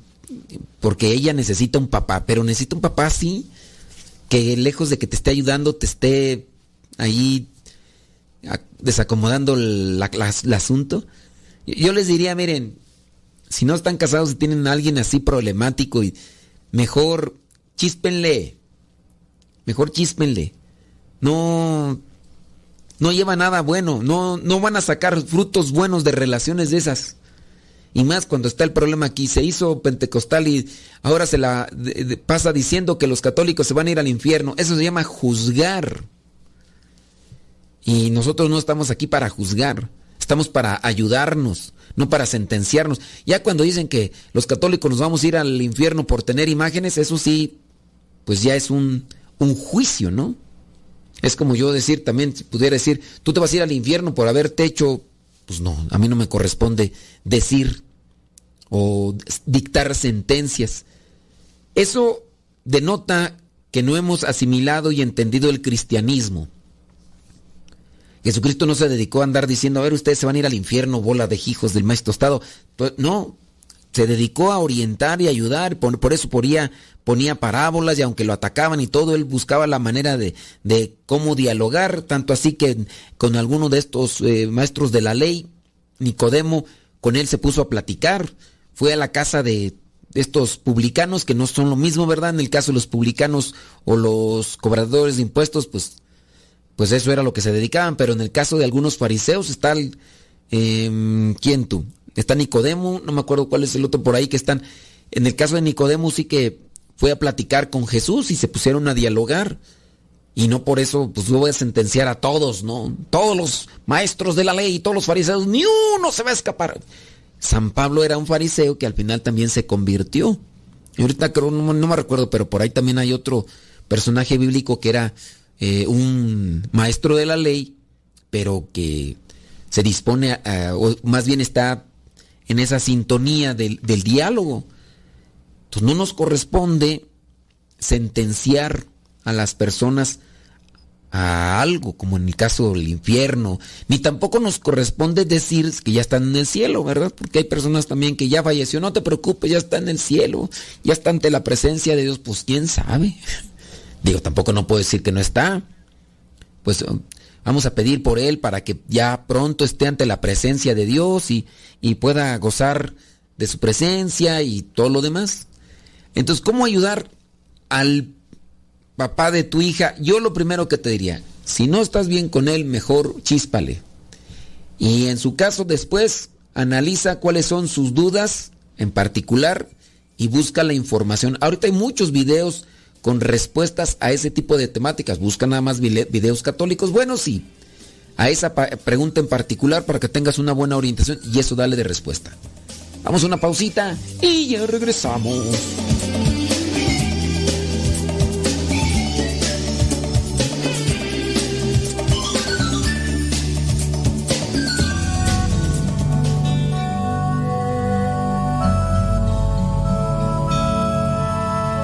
porque 0.79 1.11
ella 1.11 1.33
necesita 1.33 1.79
un 1.79 1.87
papá, 1.87 2.25
pero 2.25 2.43
necesita 2.43 2.75
un 2.75 2.81
papá 2.81 3.07
así, 3.07 3.45
que 4.29 4.55
lejos 4.55 4.89
de 4.89 4.97
que 4.97 5.07
te 5.07 5.15
esté 5.15 5.31
ayudando, 5.31 5.75
te 5.75 5.85
esté 5.85 6.47
ahí 6.97 7.49
desacomodando 8.79 9.55
el, 9.55 10.01
asunto. 10.53 11.05
Yo 11.65 11.91
les 11.91 12.07
diría, 12.07 12.35
miren, 12.35 12.77
si 13.49 13.65
no 13.65 13.75
están 13.75 13.97
casados 13.97 14.31
y 14.31 14.35
tienen 14.35 14.67
a 14.67 14.71
alguien 14.71 14.97
así 14.97 15.19
problemático, 15.19 16.03
y 16.03 16.13
mejor 16.71 17.35
chispenle, 17.75 18.57
mejor 19.65 19.91
chispenle. 19.91 20.53
No, 21.21 21.99
no 22.99 23.11
lleva 23.11 23.35
nada 23.35 23.61
bueno, 23.61 24.01
no, 24.03 24.37
no 24.37 24.59
van 24.59 24.77
a 24.77 24.81
sacar 24.81 25.21
frutos 25.21 25.71
buenos 25.71 26.03
de 26.03 26.11
relaciones 26.11 26.69
de 26.69 26.77
esas. 26.77 27.17
Y 27.93 28.03
más 28.03 28.25
cuando 28.25 28.47
está 28.47 28.63
el 28.63 28.71
problema 28.71 29.07
aquí, 29.07 29.27
se 29.27 29.43
hizo 29.43 29.81
pentecostal 29.81 30.47
y 30.47 30.69
ahora 31.01 31.25
se 31.25 31.37
la 31.37 31.69
pasa 32.25 32.53
diciendo 32.53 32.97
que 32.97 33.07
los 33.07 33.21
católicos 33.21 33.67
se 33.67 33.73
van 33.73 33.87
a 33.87 33.91
ir 33.91 33.99
al 33.99 34.07
infierno. 34.07 34.53
Eso 34.57 34.75
se 34.75 34.83
llama 34.83 35.03
juzgar. 35.03 36.03
Y 37.83 38.11
nosotros 38.11 38.49
no 38.49 38.59
estamos 38.59 38.91
aquí 38.91 39.07
para 39.07 39.29
juzgar, 39.29 39.89
estamos 40.19 40.47
para 40.49 40.79
ayudarnos, 40.83 41.73
no 41.95 42.09
para 42.09 42.25
sentenciarnos. 42.27 43.01
Ya 43.25 43.41
cuando 43.41 43.63
dicen 43.63 43.87
que 43.87 44.11
los 44.33 44.45
católicos 44.45 44.91
nos 44.91 44.99
vamos 44.99 45.23
a 45.23 45.27
ir 45.27 45.37
al 45.37 45.59
infierno 45.61 46.05
por 46.05 46.21
tener 46.21 46.49
imágenes, 46.49 46.99
eso 46.99 47.17
sí, 47.17 47.57
pues 48.25 48.43
ya 48.43 48.55
es 48.55 48.69
un, 48.69 49.05
un 49.39 49.55
juicio, 49.55 50.11
¿no? 50.11 50.35
Es 51.21 51.35
como 51.35 51.55
yo 51.55 51.71
decir, 51.71 52.03
también 52.05 52.33
pudiera 52.49 52.75
decir, 52.75 53.01
tú 53.23 53.33
te 53.33 53.39
vas 53.39 53.51
a 53.51 53.55
ir 53.55 53.61
al 53.63 53.71
infierno 53.71 54.13
por 54.13 54.27
haberte 54.27 54.63
hecho, 54.63 55.01
pues 55.49 55.61
no, 55.61 55.75
a 55.89 55.97
mí 55.97 56.07
no 56.07 56.15
me 56.15 56.29
corresponde 56.29 56.93
decir 57.23 57.83
o 58.69 59.15
dictar 59.47 59.95
sentencias. 59.95 60.85
Eso 61.73 62.23
denota 62.65 63.35
que 63.71 63.81
no 63.81 63.97
hemos 63.97 64.23
asimilado 64.23 64.91
y 64.91 65.01
entendido 65.01 65.49
el 65.49 65.63
cristianismo. 65.63 66.49
Jesucristo 68.23 68.67
no 68.67 68.75
se 68.75 68.89
dedicó 68.89 69.21
a 69.21 69.23
andar 69.23 69.47
diciendo, 69.47 69.79
a 69.79 69.83
ver, 69.83 69.93
ustedes 69.93 70.19
se 70.19 70.27
van 70.27 70.35
a 70.35 70.39
ir 70.39 70.45
al 70.45 70.53
infierno, 70.53 71.01
bola 71.01 71.25
de 71.25 71.41
hijos 71.43 71.73
del 71.73 71.83
maestro 71.83 72.11
tostado. 72.11 72.43
Pues, 72.75 72.93
no, 72.97 73.35
se 73.91 74.07
dedicó 74.07 74.51
a 74.51 74.59
orientar 74.59 75.21
y 75.21 75.27
ayudar, 75.27 75.79
por, 75.79 76.13
eso 76.13 76.29
ponía, 76.29 76.71
ponía, 77.03 77.35
parábolas 77.35 77.97
y 77.97 78.03
aunque 78.03 78.23
lo 78.23 78.33
atacaban 78.33 78.79
y 78.79 78.87
todo, 78.87 79.15
él 79.15 79.23
buscaba 79.23 79.67
la 79.67 79.79
manera 79.79 80.17
de, 80.17 80.35
de 80.63 80.95
cómo 81.05 81.35
dialogar, 81.35 82.03
tanto 82.03 82.33
así 82.33 82.53
que 82.53 82.85
con 83.17 83.35
alguno 83.35 83.69
de 83.69 83.79
estos 83.79 84.21
eh, 84.21 84.47
maestros 84.47 84.91
de 84.91 85.01
la 85.01 85.13
ley, 85.13 85.47
Nicodemo, 85.97 86.65
con 87.01 87.15
él 87.15 87.27
se 87.27 87.37
puso 87.37 87.61
a 87.61 87.69
platicar, 87.69 88.31
fue 88.73 88.93
a 88.93 88.97
la 88.97 89.11
casa 89.11 89.43
de 89.43 89.75
estos 90.13 90.57
publicanos, 90.57 91.25
que 91.25 91.35
no 91.35 91.47
son 91.47 91.69
lo 91.69 91.75
mismo, 91.75 92.07
¿verdad? 92.07 92.31
En 92.31 92.39
el 92.39 92.49
caso 92.49 92.71
de 92.71 92.75
los 92.75 92.87
publicanos 92.87 93.55
o 93.85 93.95
los 93.95 94.57
cobradores 94.57 95.17
de 95.17 95.23
impuestos, 95.23 95.67
pues, 95.67 95.97
pues 96.75 96.91
eso 96.91 97.11
era 97.11 97.23
lo 97.23 97.33
que 97.33 97.41
se 97.41 97.51
dedicaban, 97.51 97.95
pero 97.95 98.13
en 98.13 98.21
el 98.21 98.31
caso 98.31 98.57
de 98.57 98.65
algunos 98.65 98.97
fariseos 98.97 99.49
está 99.49 99.73
el, 99.73 99.97
em, 100.49 101.33
¿quién 101.35 101.65
tú? 101.65 101.85
Está 102.19 102.35
Nicodemo, 102.35 103.01
no 103.05 103.13
me 103.13 103.21
acuerdo 103.21 103.47
cuál 103.47 103.63
es 103.63 103.75
el 103.75 103.85
otro 103.85 104.03
por 104.03 104.13
ahí 104.13 104.27
que 104.27 104.35
están. 104.35 104.61
En 105.11 105.25
el 105.25 105.37
caso 105.37 105.55
de 105.55 105.61
Nicodemo 105.61 106.11
sí 106.11 106.25
que 106.25 106.59
fue 106.97 107.11
a 107.11 107.17
platicar 107.17 107.69
con 107.69 107.87
Jesús 107.87 108.29
y 108.29 108.35
se 108.35 108.49
pusieron 108.49 108.89
a 108.89 108.93
dialogar. 108.93 109.57
Y 110.35 110.49
no 110.49 110.65
por 110.65 110.79
eso, 110.79 111.11
pues 111.15 111.29
lo 111.29 111.39
voy 111.39 111.51
a 111.51 111.53
sentenciar 111.53 112.09
a 112.09 112.15
todos, 112.15 112.61
¿no? 112.61 112.93
Todos 113.09 113.37
los 113.37 113.69
maestros 113.85 114.35
de 114.35 114.43
la 114.43 114.53
ley 114.53 114.75
y 114.75 114.79
todos 114.79 114.95
los 114.95 115.05
fariseos, 115.05 115.47
ni 115.47 115.63
uno 115.95 116.11
se 116.11 116.23
va 116.23 116.31
a 116.31 116.33
escapar. 116.33 116.81
San 117.39 117.71
Pablo 117.71 118.03
era 118.03 118.17
un 118.17 118.27
fariseo 118.27 118.77
que 118.77 118.85
al 118.85 118.93
final 118.93 119.21
también 119.21 119.47
se 119.47 119.65
convirtió. 119.65 120.37
Y 120.97 121.01
ahorita 121.01 121.31
creo, 121.31 121.51
no, 121.51 121.73
me 121.73 121.95
recuerdo, 121.95 122.29
pero 122.29 122.49
por 122.49 122.61
ahí 122.61 122.69
también 122.69 122.97
hay 122.97 123.13
otro 123.13 123.45
personaje 123.87 124.37
bíblico 124.37 124.81
que 124.81 124.89
era 124.89 125.13
eh, 125.61 125.87
un 125.87 126.67
maestro 126.73 127.15
de 127.15 127.25
la 127.25 127.37
ley, 127.37 127.77
pero 128.29 128.67
que 128.73 129.15
se 129.69 129.83
dispone 129.83 130.33
a, 130.33 130.73
o 130.75 130.97
más 131.03 131.25
bien 131.25 131.39
está 131.39 131.85
en 132.49 132.59
esa 132.59 132.79
sintonía 132.79 133.53
del, 133.53 133.79
diálogo. 133.81 134.65
Entonces 135.65 135.87
no 135.87 135.95
nos 135.95 136.13
corresponde 136.13 137.05
sentenciar 137.77 138.85
a 139.23 139.31
las 139.31 139.55
personas 139.55 140.19
a 141.11 141.61
algo, 141.61 141.93
como 141.93 142.17
en 142.17 142.27
el 142.27 142.35
caso 142.35 142.73
del 142.73 142.87
infierno, 142.87 143.59
ni 143.87 143.99
tampoco 143.99 144.39
nos 144.39 144.59
corresponde 144.59 145.25
decir 145.25 145.73
que 145.83 145.91
ya 145.91 146.01
están 146.01 146.23
en 146.23 146.35
el 146.35 146.45
cielo, 146.45 146.83
¿verdad? 146.83 147.13
Porque 147.15 147.39
hay 147.39 147.45
personas 147.45 147.87
también 147.87 148.15
que 148.15 148.29
ya 148.29 148.43
falleció, 148.43 148.79
no 148.79 148.93
te 148.93 149.01
preocupes, 149.01 149.49
ya 149.49 149.57
está 149.57 149.77
en 149.77 149.89
el 149.89 149.97
cielo, 149.97 150.49
ya 150.83 150.93
está 150.93 151.09
ante 151.09 151.31
la 151.31 151.43
presencia 151.43 151.95
de 151.95 152.03
Dios, 152.03 152.19
pues 152.19 152.43
quién 152.43 152.67
sabe. 152.67 153.15
Digo, 154.03 154.21
tampoco 154.21 154.53
no 154.53 154.67
puedo 154.67 154.79
decir 154.79 155.01
que 155.01 155.11
no 155.11 155.19
está. 155.19 155.63
Pues 156.63 156.83
Vamos 157.49 157.65
a 157.65 157.73
pedir 157.73 158.03
por 158.03 158.19
él 158.19 158.37
para 158.37 158.63
que 158.63 158.79
ya 158.87 159.25
pronto 159.25 159.65
esté 159.65 159.87
ante 159.87 160.05
la 160.05 160.21
presencia 160.21 160.75
de 160.75 160.85
Dios 160.85 161.31
y, 161.31 161.47
pueda 161.95 162.37
gozar 162.37 162.93
de 163.39 163.47
su 163.47 163.57
presencia 163.57 164.43
y 164.43 164.61
todo 164.61 164.89
lo 164.89 165.01
demás. 165.01 165.47
Entonces, 166.13 166.45
¿cómo 166.45 166.63
ayudar 166.63 167.09
al 167.69 168.09
papá 168.95 169.31
de 169.31 169.43
tu 169.43 169.63
hija? 169.63 169.95
Yo 169.99 170.19
lo 170.19 170.31
primero 170.31 170.67
que 170.67 170.77
te 170.77 170.91
diría, 170.91 171.23
si 171.43 171.65
no 171.65 171.81
estás 171.81 172.07
bien 172.07 172.29
con 172.29 172.49
él, 172.49 172.65
mejor 172.65 173.19
chíspale. 173.23 173.81
Y 174.77 175.07
en 175.07 175.17
su 175.17 175.35
caso 175.35 175.65
después 175.65 176.29
analiza 176.53 177.19
cuáles 177.19 177.47
son 177.47 177.67
sus 177.67 177.95
dudas 177.95 178.51
en 178.77 178.91
particular 178.91 179.67
y 180.17 180.27
busca 180.27 180.61
la 180.61 180.73
información. 180.73 181.35
Ahorita 181.41 181.65
hay 181.65 181.73
muchos 181.73 182.11
videos 182.11 182.67
con 183.01 183.21
respuestas 183.21 183.97
a 183.99 184.11
ese 184.11 184.31
tipo 184.31 184.57
de 184.57 184.67
temáticas. 184.67 185.19
Busca 185.19 185.47
nada 185.47 185.61
más 185.61 185.79
videos 185.79 186.43
católicos 186.43 186.91
buenos 186.91 187.27
y 187.27 187.45
a 188.17 188.29
esa 188.29 188.53
pregunta 188.53 189.21
en 189.21 189.27
particular 189.27 189.85
para 189.85 189.99
que 189.99 190.09
tengas 190.09 190.39
una 190.39 190.51
buena 190.51 190.75
orientación 190.77 191.19
y 191.31 191.39
eso 191.39 191.55
dale 191.55 191.75
de 191.75 191.83
respuesta. 191.83 192.35
Vamos 193.03 193.23
a 193.23 193.27
una 193.27 193.37
pausita 193.37 193.97
y 194.21 194.49
ya 194.49 194.65
regresamos. 194.67 195.37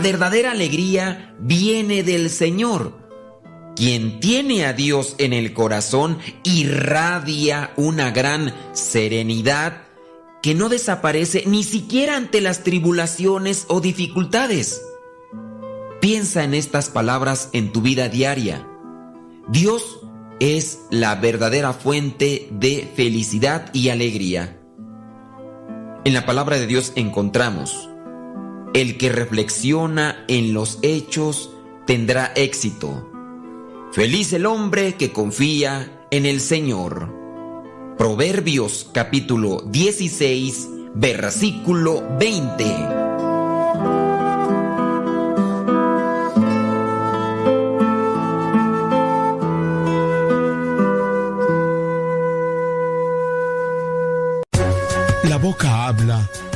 Verdadera 0.00 0.52
alegría 0.52 1.34
viene 1.38 2.02
del 2.02 2.30
Señor. 2.30 2.98
Quien 3.76 4.20
tiene 4.20 4.66
a 4.66 4.72
Dios 4.72 5.14
en 5.18 5.32
el 5.32 5.52
corazón 5.52 6.18
irradia 6.42 7.72
una 7.76 8.10
gran 8.10 8.54
serenidad 8.72 9.82
que 10.42 10.54
no 10.54 10.68
desaparece 10.68 11.44
ni 11.46 11.64
siquiera 11.64 12.16
ante 12.16 12.40
las 12.40 12.62
tribulaciones 12.62 13.66
o 13.68 13.80
dificultades. 13.80 14.82
Piensa 16.00 16.44
en 16.44 16.54
estas 16.54 16.88
palabras 16.88 17.50
en 17.52 17.72
tu 17.72 17.82
vida 17.82 18.08
diaria. 18.08 18.66
Dios 19.48 20.00
es 20.40 20.80
la 20.90 21.14
verdadera 21.16 21.74
fuente 21.74 22.48
de 22.50 22.90
felicidad 22.96 23.72
y 23.74 23.90
alegría. 23.90 24.58
En 26.04 26.14
la 26.14 26.24
palabra 26.24 26.58
de 26.58 26.66
Dios 26.66 26.92
encontramos, 26.96 27.89
el 28.74 28.96
que 28.96 29.10
reflexiona 29.10 30.24
en 30.28 30.54
los 30.54 30.78
hechos 30.82 31.50
tendrá 31.86 32.32
éxito. 32.36 33.10
Feliz 33.92 34.32
el 34.32 34.46
hombre 34.46 34.94
que 34.94 35.12
confía 35.12 36.06
en 36.10 36.26
el 36.26 36.40
Señor. 36.40 37.12
Proverbios 37.98 38.88
capítulo 38.92 39.62
16, 39.66 40.68
versículo 40.94 42.02
20. 42.18 42.99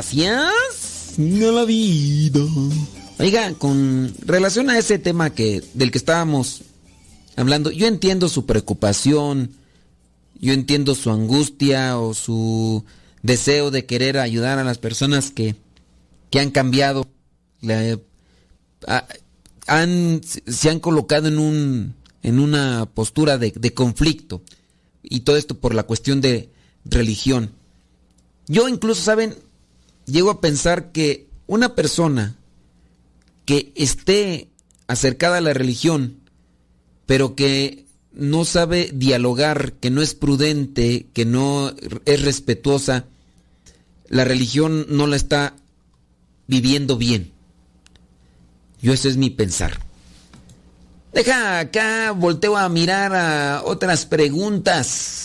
Gracias. 0.00 1.18
No 1.18 1.52
la 1.52 1.64
vida. 1.64 2.40
Oiga, 3.18 3.52
con 3.54 4.14
relación 4.24 4.70
a 4.70 4.78
ese 4.78 4.98
tema 4.98 5.30
que 5.30 5.62
del 5.74 5.90
que 5.90 5.98
estábamos 5.98 6.62
hablando, 7.36 7.70
yo 7.70 7.86
entiendo 7.86 8.28
su 8.28 8.46
preocupación, 8.46 9.52
yo 10.40 10.52
entiendo 10.54 10.94
su 10.94 11.10
angustia 11.10 11.98
o 11.98 12.14
su 12.14 12.84
deseo 13.22 13.70
de 13.70 13.84
querer 13.84 14.16
ayudar 14.18 14.58
a 14.58 14.64
las 14.64 14.78
personas 14.78 15.30
que, 15.30 15.54
que 16.30 16.40
han 16.40 16.50
cambiado, 16.50 17.06
le- 17.60 18.00
a- 18.86 19.06
han, 19.66 20.22
se 20.24 20.70
han 20.70 20.80
colocado 20.80 21.28
en 21.28 21.38
un 21.38 21.94
en 22.22 22.38
una 22.38 22.84
postura 22.86 23.38
de, 23.38 23.50
de 23.56 23.72
conflicto 23.72 24.42
y 25.02 25.20
todo 25.20 25.36
esto 25.38 25.58
por 25.58 25.74
la 25.74 25.84
cuestión 25.84 26.20
de 26.20 26.50
religión. 26.84 27.50
Yo 28.46 28.68
incluso, 28.68 29.00
¿saben? 29.02 29.34
Llego 30.06 30.30
a 30.30 30.40
pensar 30.40 30.92
que 30.92 31.28
una 31.46 31.74
persona 31.74 32.36
que 33.44 33.72
esté 33.74 34.48
acercada 34.86 35.38
a 35.38 35.40
la 35.40 35.54
religión, 35.54 36.20
pero 37.06 37.34
que 37.34 37.86
no 38.12 38.44
sabe 38.44 38.90
dialogar, 38.92 39.74
que 39.74 39.90
no 39.90 40.02
es 40.02 40.14
prudente, 40.14 41.06
que 41.12 41.24
no 41.24 41.74
es 42.04 42.22
respetuosa, 42.22 43.06
la 44.08 44.24
religión 44.24 44.86
no 44.88 45.06
la 45.06 45.16
está 45.16 45.54
viviendo 46.46 46.96
bien. 46.96 47.32
Yo 48.82 48.92
ese 48.92 49.08
es 49.08 49.16
mi 49.16 49.30
pensar. 49.30 49.78
Deja 51.12 51.58
acá, 51.58 52.12
volteo 52.12 52.56
a 52.56 52.68
mirar 52.68 53.14
a 53.14 53.62
otras 53.64 54.06
preguntas. 54.06 55.19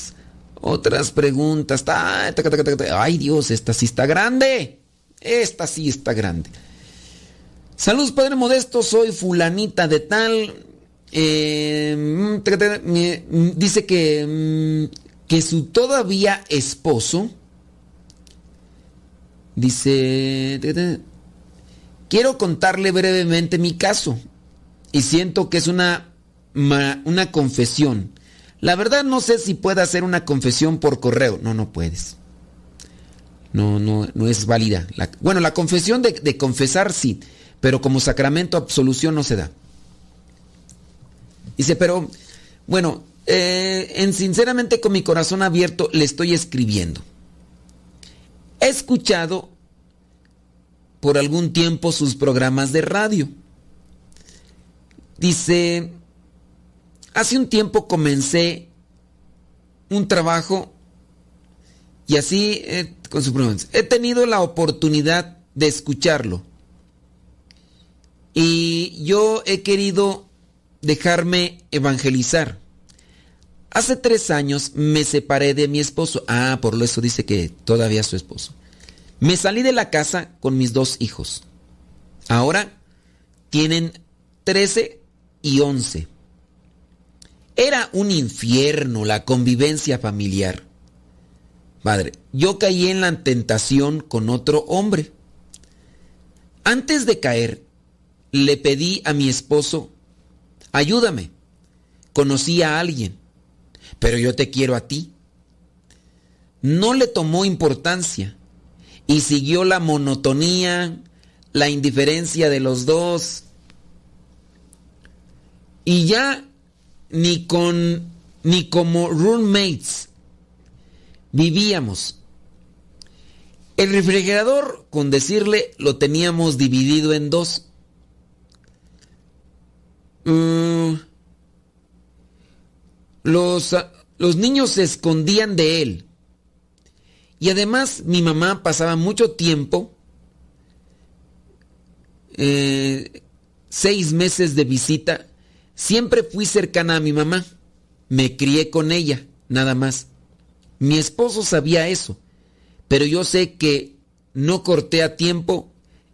Otras 0.61 1.11
preguntas. 1.11 1.83
Ta, 1.83 2.33
ta, 2.33 2.43
ta, 2.43 2.49
ta, 2.49 2.63
ta, 2.63 2.77
ta. 2.77 3.01
Ay 3.01 3.17
Dios, 3.17 3.51
esta 3.51 3.73
sí 3.73 3.85
está 3.85 4.05
grande. 4.05 4.79
Esta 5.19 5.67
sí 5.67 5.89
está 5.89 6.13
grande. 6.13 6.49
Saludos, 7.75 8.11
Padre 8.11 8.35
Modesto, 8.35 8.81
soy 8.83 9.11
fulanita 9.11 9.87
de 9.87 9.99
tal. 9.99 10.53
Eh, 11.11 11.95
mm, 11.97 12.37
mm, 12.37 13.51
dice 13.55 13.85
que, 13.85 14.89
mm, 14.89 15.27
que 15.27 15.41
su 15.41 15.65
todavía 15.65 16.43
esposo. 16.49 17.29
Dice... 19.55 20.59
Quiero 22.07 22.37
contarle 22.37 22.91
brevemente 22.91 23.57
mi 23.57 23.73
caso. 23.73 24.17
Y 24.91 25.01
siento 25.01 25.49
que 25.49 25.57
es 25.57 25.67
una, 25.67 26.13
una 26.53 27.31
confesión. 27.31 28.11
La 28.61 28.75
verdad 28.75 29.03
no 29.03 29.21
sé 29.21 29.37
si 29.37 29.53
pueda 29.53 29.83
hacer 29.83 30.03
una 30.03 30.25
confesión 30.25 30.79
por 30.79 30.99
correo. 30.99 31.39
No, 31.41 31.53
no 31.53 31.71
puedes. 31.71 32.17
No, 33.53 33.79
no, 33.79 34.07
no 34.13 34.27
es 34.27 34.45
válida. 34.45 34.87
Bueno, 35.21 35.39
la 35.39 35.53
confesión 35.53 36.01
de, 36.01 36.11
de 36.11 36.37
confesar 36.37 36.91
sí, 36.91 37.19
pero 37.61 37.81
como 37.81 37.99
sacramento 37.99 38.57
absolución 38.57 39.15
no 39.15 39.23
se 39.23 39.37
da. 39.37 39.51
Dice, 41.57 41.75
pero 41.75 42.09
bueno, 42.67 43.03
eh, 43.27 43.93
en 43.95 44.13
sinceramente 44.13 44.80
con 44.80 44.91
mi 44.91 45.01
corazón 45.01 45.41
abierto 45.41 45.89
le 45.93 46.05
estoy 46.05 46.34
escribiendo. 46.34 47.01
He 48.59 48.67
escuchado 48.67 49.49
por 50.99 51.17
algún 51.17 51.53
tiempo 51.53 51.91
sus 51.91 52.15
programas 52.15 52.71
de 52.71 52.82
radio. 52.82 53.30
Dice, 55.17 55.91
hace 57.16 57.39
un 57.39 57.47
tiempo 57.47 57.88
comencé 57.88 58.70
un 59.89 60.07
trabajo 60.07 60.72
y 62.07 62.18
así, 62.18 62.61
eh, 62.66 62.93
con 63.09 63.24
su 63.24 63.34
pronuncia, 63.34 63.68
he 63.74 63.82
tenido 63.82 64.26
la 64.28 64.41
oportunidad 64.41 65.38
de 65.55 65.68
escucharlo. 65.68 66.43
Y 68.34 69.03
yo 69.03 69.41
he 69.45 69.63
querido 69.63 70.30
dejarme 70.82 71.63
evangelizar. 71.72 72.59
Hace 73.72 73.95
tres 73.95 74.30
años 74.30 74.74
me 74.76 75.03
separé 75.03 75.53
de 75.53 75.68
mi 75.68 75.80
esposo. 75.80 76.24
Ah, 76.28 76.59
por 76.61 76.82
eso 76.84 77.01
dice 77.01 77.26
que 77.26 77.49
todavía 77.49 78.01
es 78.01 78.07
su 78.07 78.18
esposo. 78.18 78.53
Me 79.20 79.38
salí 79.38 79.63
de 79.63 79.72
la 79.72 79.89
casa 79.89 80.32
con 80.41 80.57
mis 80.57 80.74
dos 80.74 80.97
hijos. 80.99 81.43
Ahora 82.28 82.78
tienen 83.49 83.93
13 84.43 84.99
y 85.41 85.61
11. 85.61 86.07
Era 87.56 87.89
un 87.93 88.12
infierno 88.12 89.06
la 89.06 89.24
convivencia 89.24 89.97
familiar. 89.99 90.64
Padre, 91.84 92.14
yo 92.34 92.60
caí 92.60 92.88
en 92.88 93.01
la 93.01 93.24
tentación 93.24 94.01
con 94.01 94.30
otro 94.30 94.60
hombre. 94.68 95.12
Antes 96.64 97.06
de 97.06 97.20
caer, 97.20 97.64
le 98.32 98.58
pedí 98.58 99.01
a 99.06 99.14
mi 99.14 99.30
esposo, 99.30 99.91
ayúdame. 100.72 101.32
Conocí 102.12 102.62
a 102.62 102.80
alguien, 102.80 103.18
pero 103.99 104.18
yo 104.18 104.36
te 104.36 104.49
quiero 104.49 104.76
a 104.76 104.88
ti. 104.88 105.12
No 106.62 106.93
le 106.93 107.08
tomó 107.08 107.45
importancia 107.45 108.36
y 109.06 109.22
siguió 109.22 109.64
la 109.64 109.80
monotonía, 109.80 111.01
la 111.53 111.70
indiferencia 111.70 112.49
de 112.49 112.60
los 112.60 112.86
dos. 112.86 113.43
Y 115.84 116.06
ya 116.06 116.43
ni 117.16 117.45
con 117.45 118.13
ni 118.43 118.70
como 118.70 119.09
roommates 119.09 120.09
vivíamos. 121.32 122.20
El 123.78 123.91
refrigerador, 123.91 124.86
con 124.89 125.11
decirle, 125.11 125.72
lo 125.78 125.97
teníamos 125.97 126.57
dividido 126.57 127.13
en 127.13 127.30
dos. 127.30 127.66
Mm, 130.24 130.93
los, 133.24 133.76
los 134.18 134.36
niños 134.38 134.70
se 134.72 134.84
escondían 134.84 135.55
de 135.55 135.82
él. 135.82 136.05
Y 137.39 137.49
además 137.49 138.03
mi 138.05 138.22
mamá 138.22 138.63
pasaba 138.63 138.95
mucho 138.95 139.32
tiempo, 139.32 139.93
eh, 142.38 143.24
seis 143.70 144.13
meses 144.13 144.55
de 144.55 144.63
visita. 144.63 145.28
Siempre 145.76 146.23
fui 146.23 146.45
cercana 146.45 146.95
a 146.95 146.99
mi 146.99 147.13
mamá. 147.13 147.45
Me 148.07 148.38
crié 148.38 148.69
con 148.69 148.91
ella, 148.91 149.26
nada 149.49 149.76
más. 149.76 150.07
Mi 150.80 150.97
esposo 150.97 151.43
sabía 151.43 151.88
eso, 151.88 152.17
pero 152.88 153.05
yo 153.05 153.23
sé 153.23 153.53
que 153.53 153.95
no 154.34 154.63
corté 154.63 155.03
a 155.03 155.15
tiempo 155.15 155.71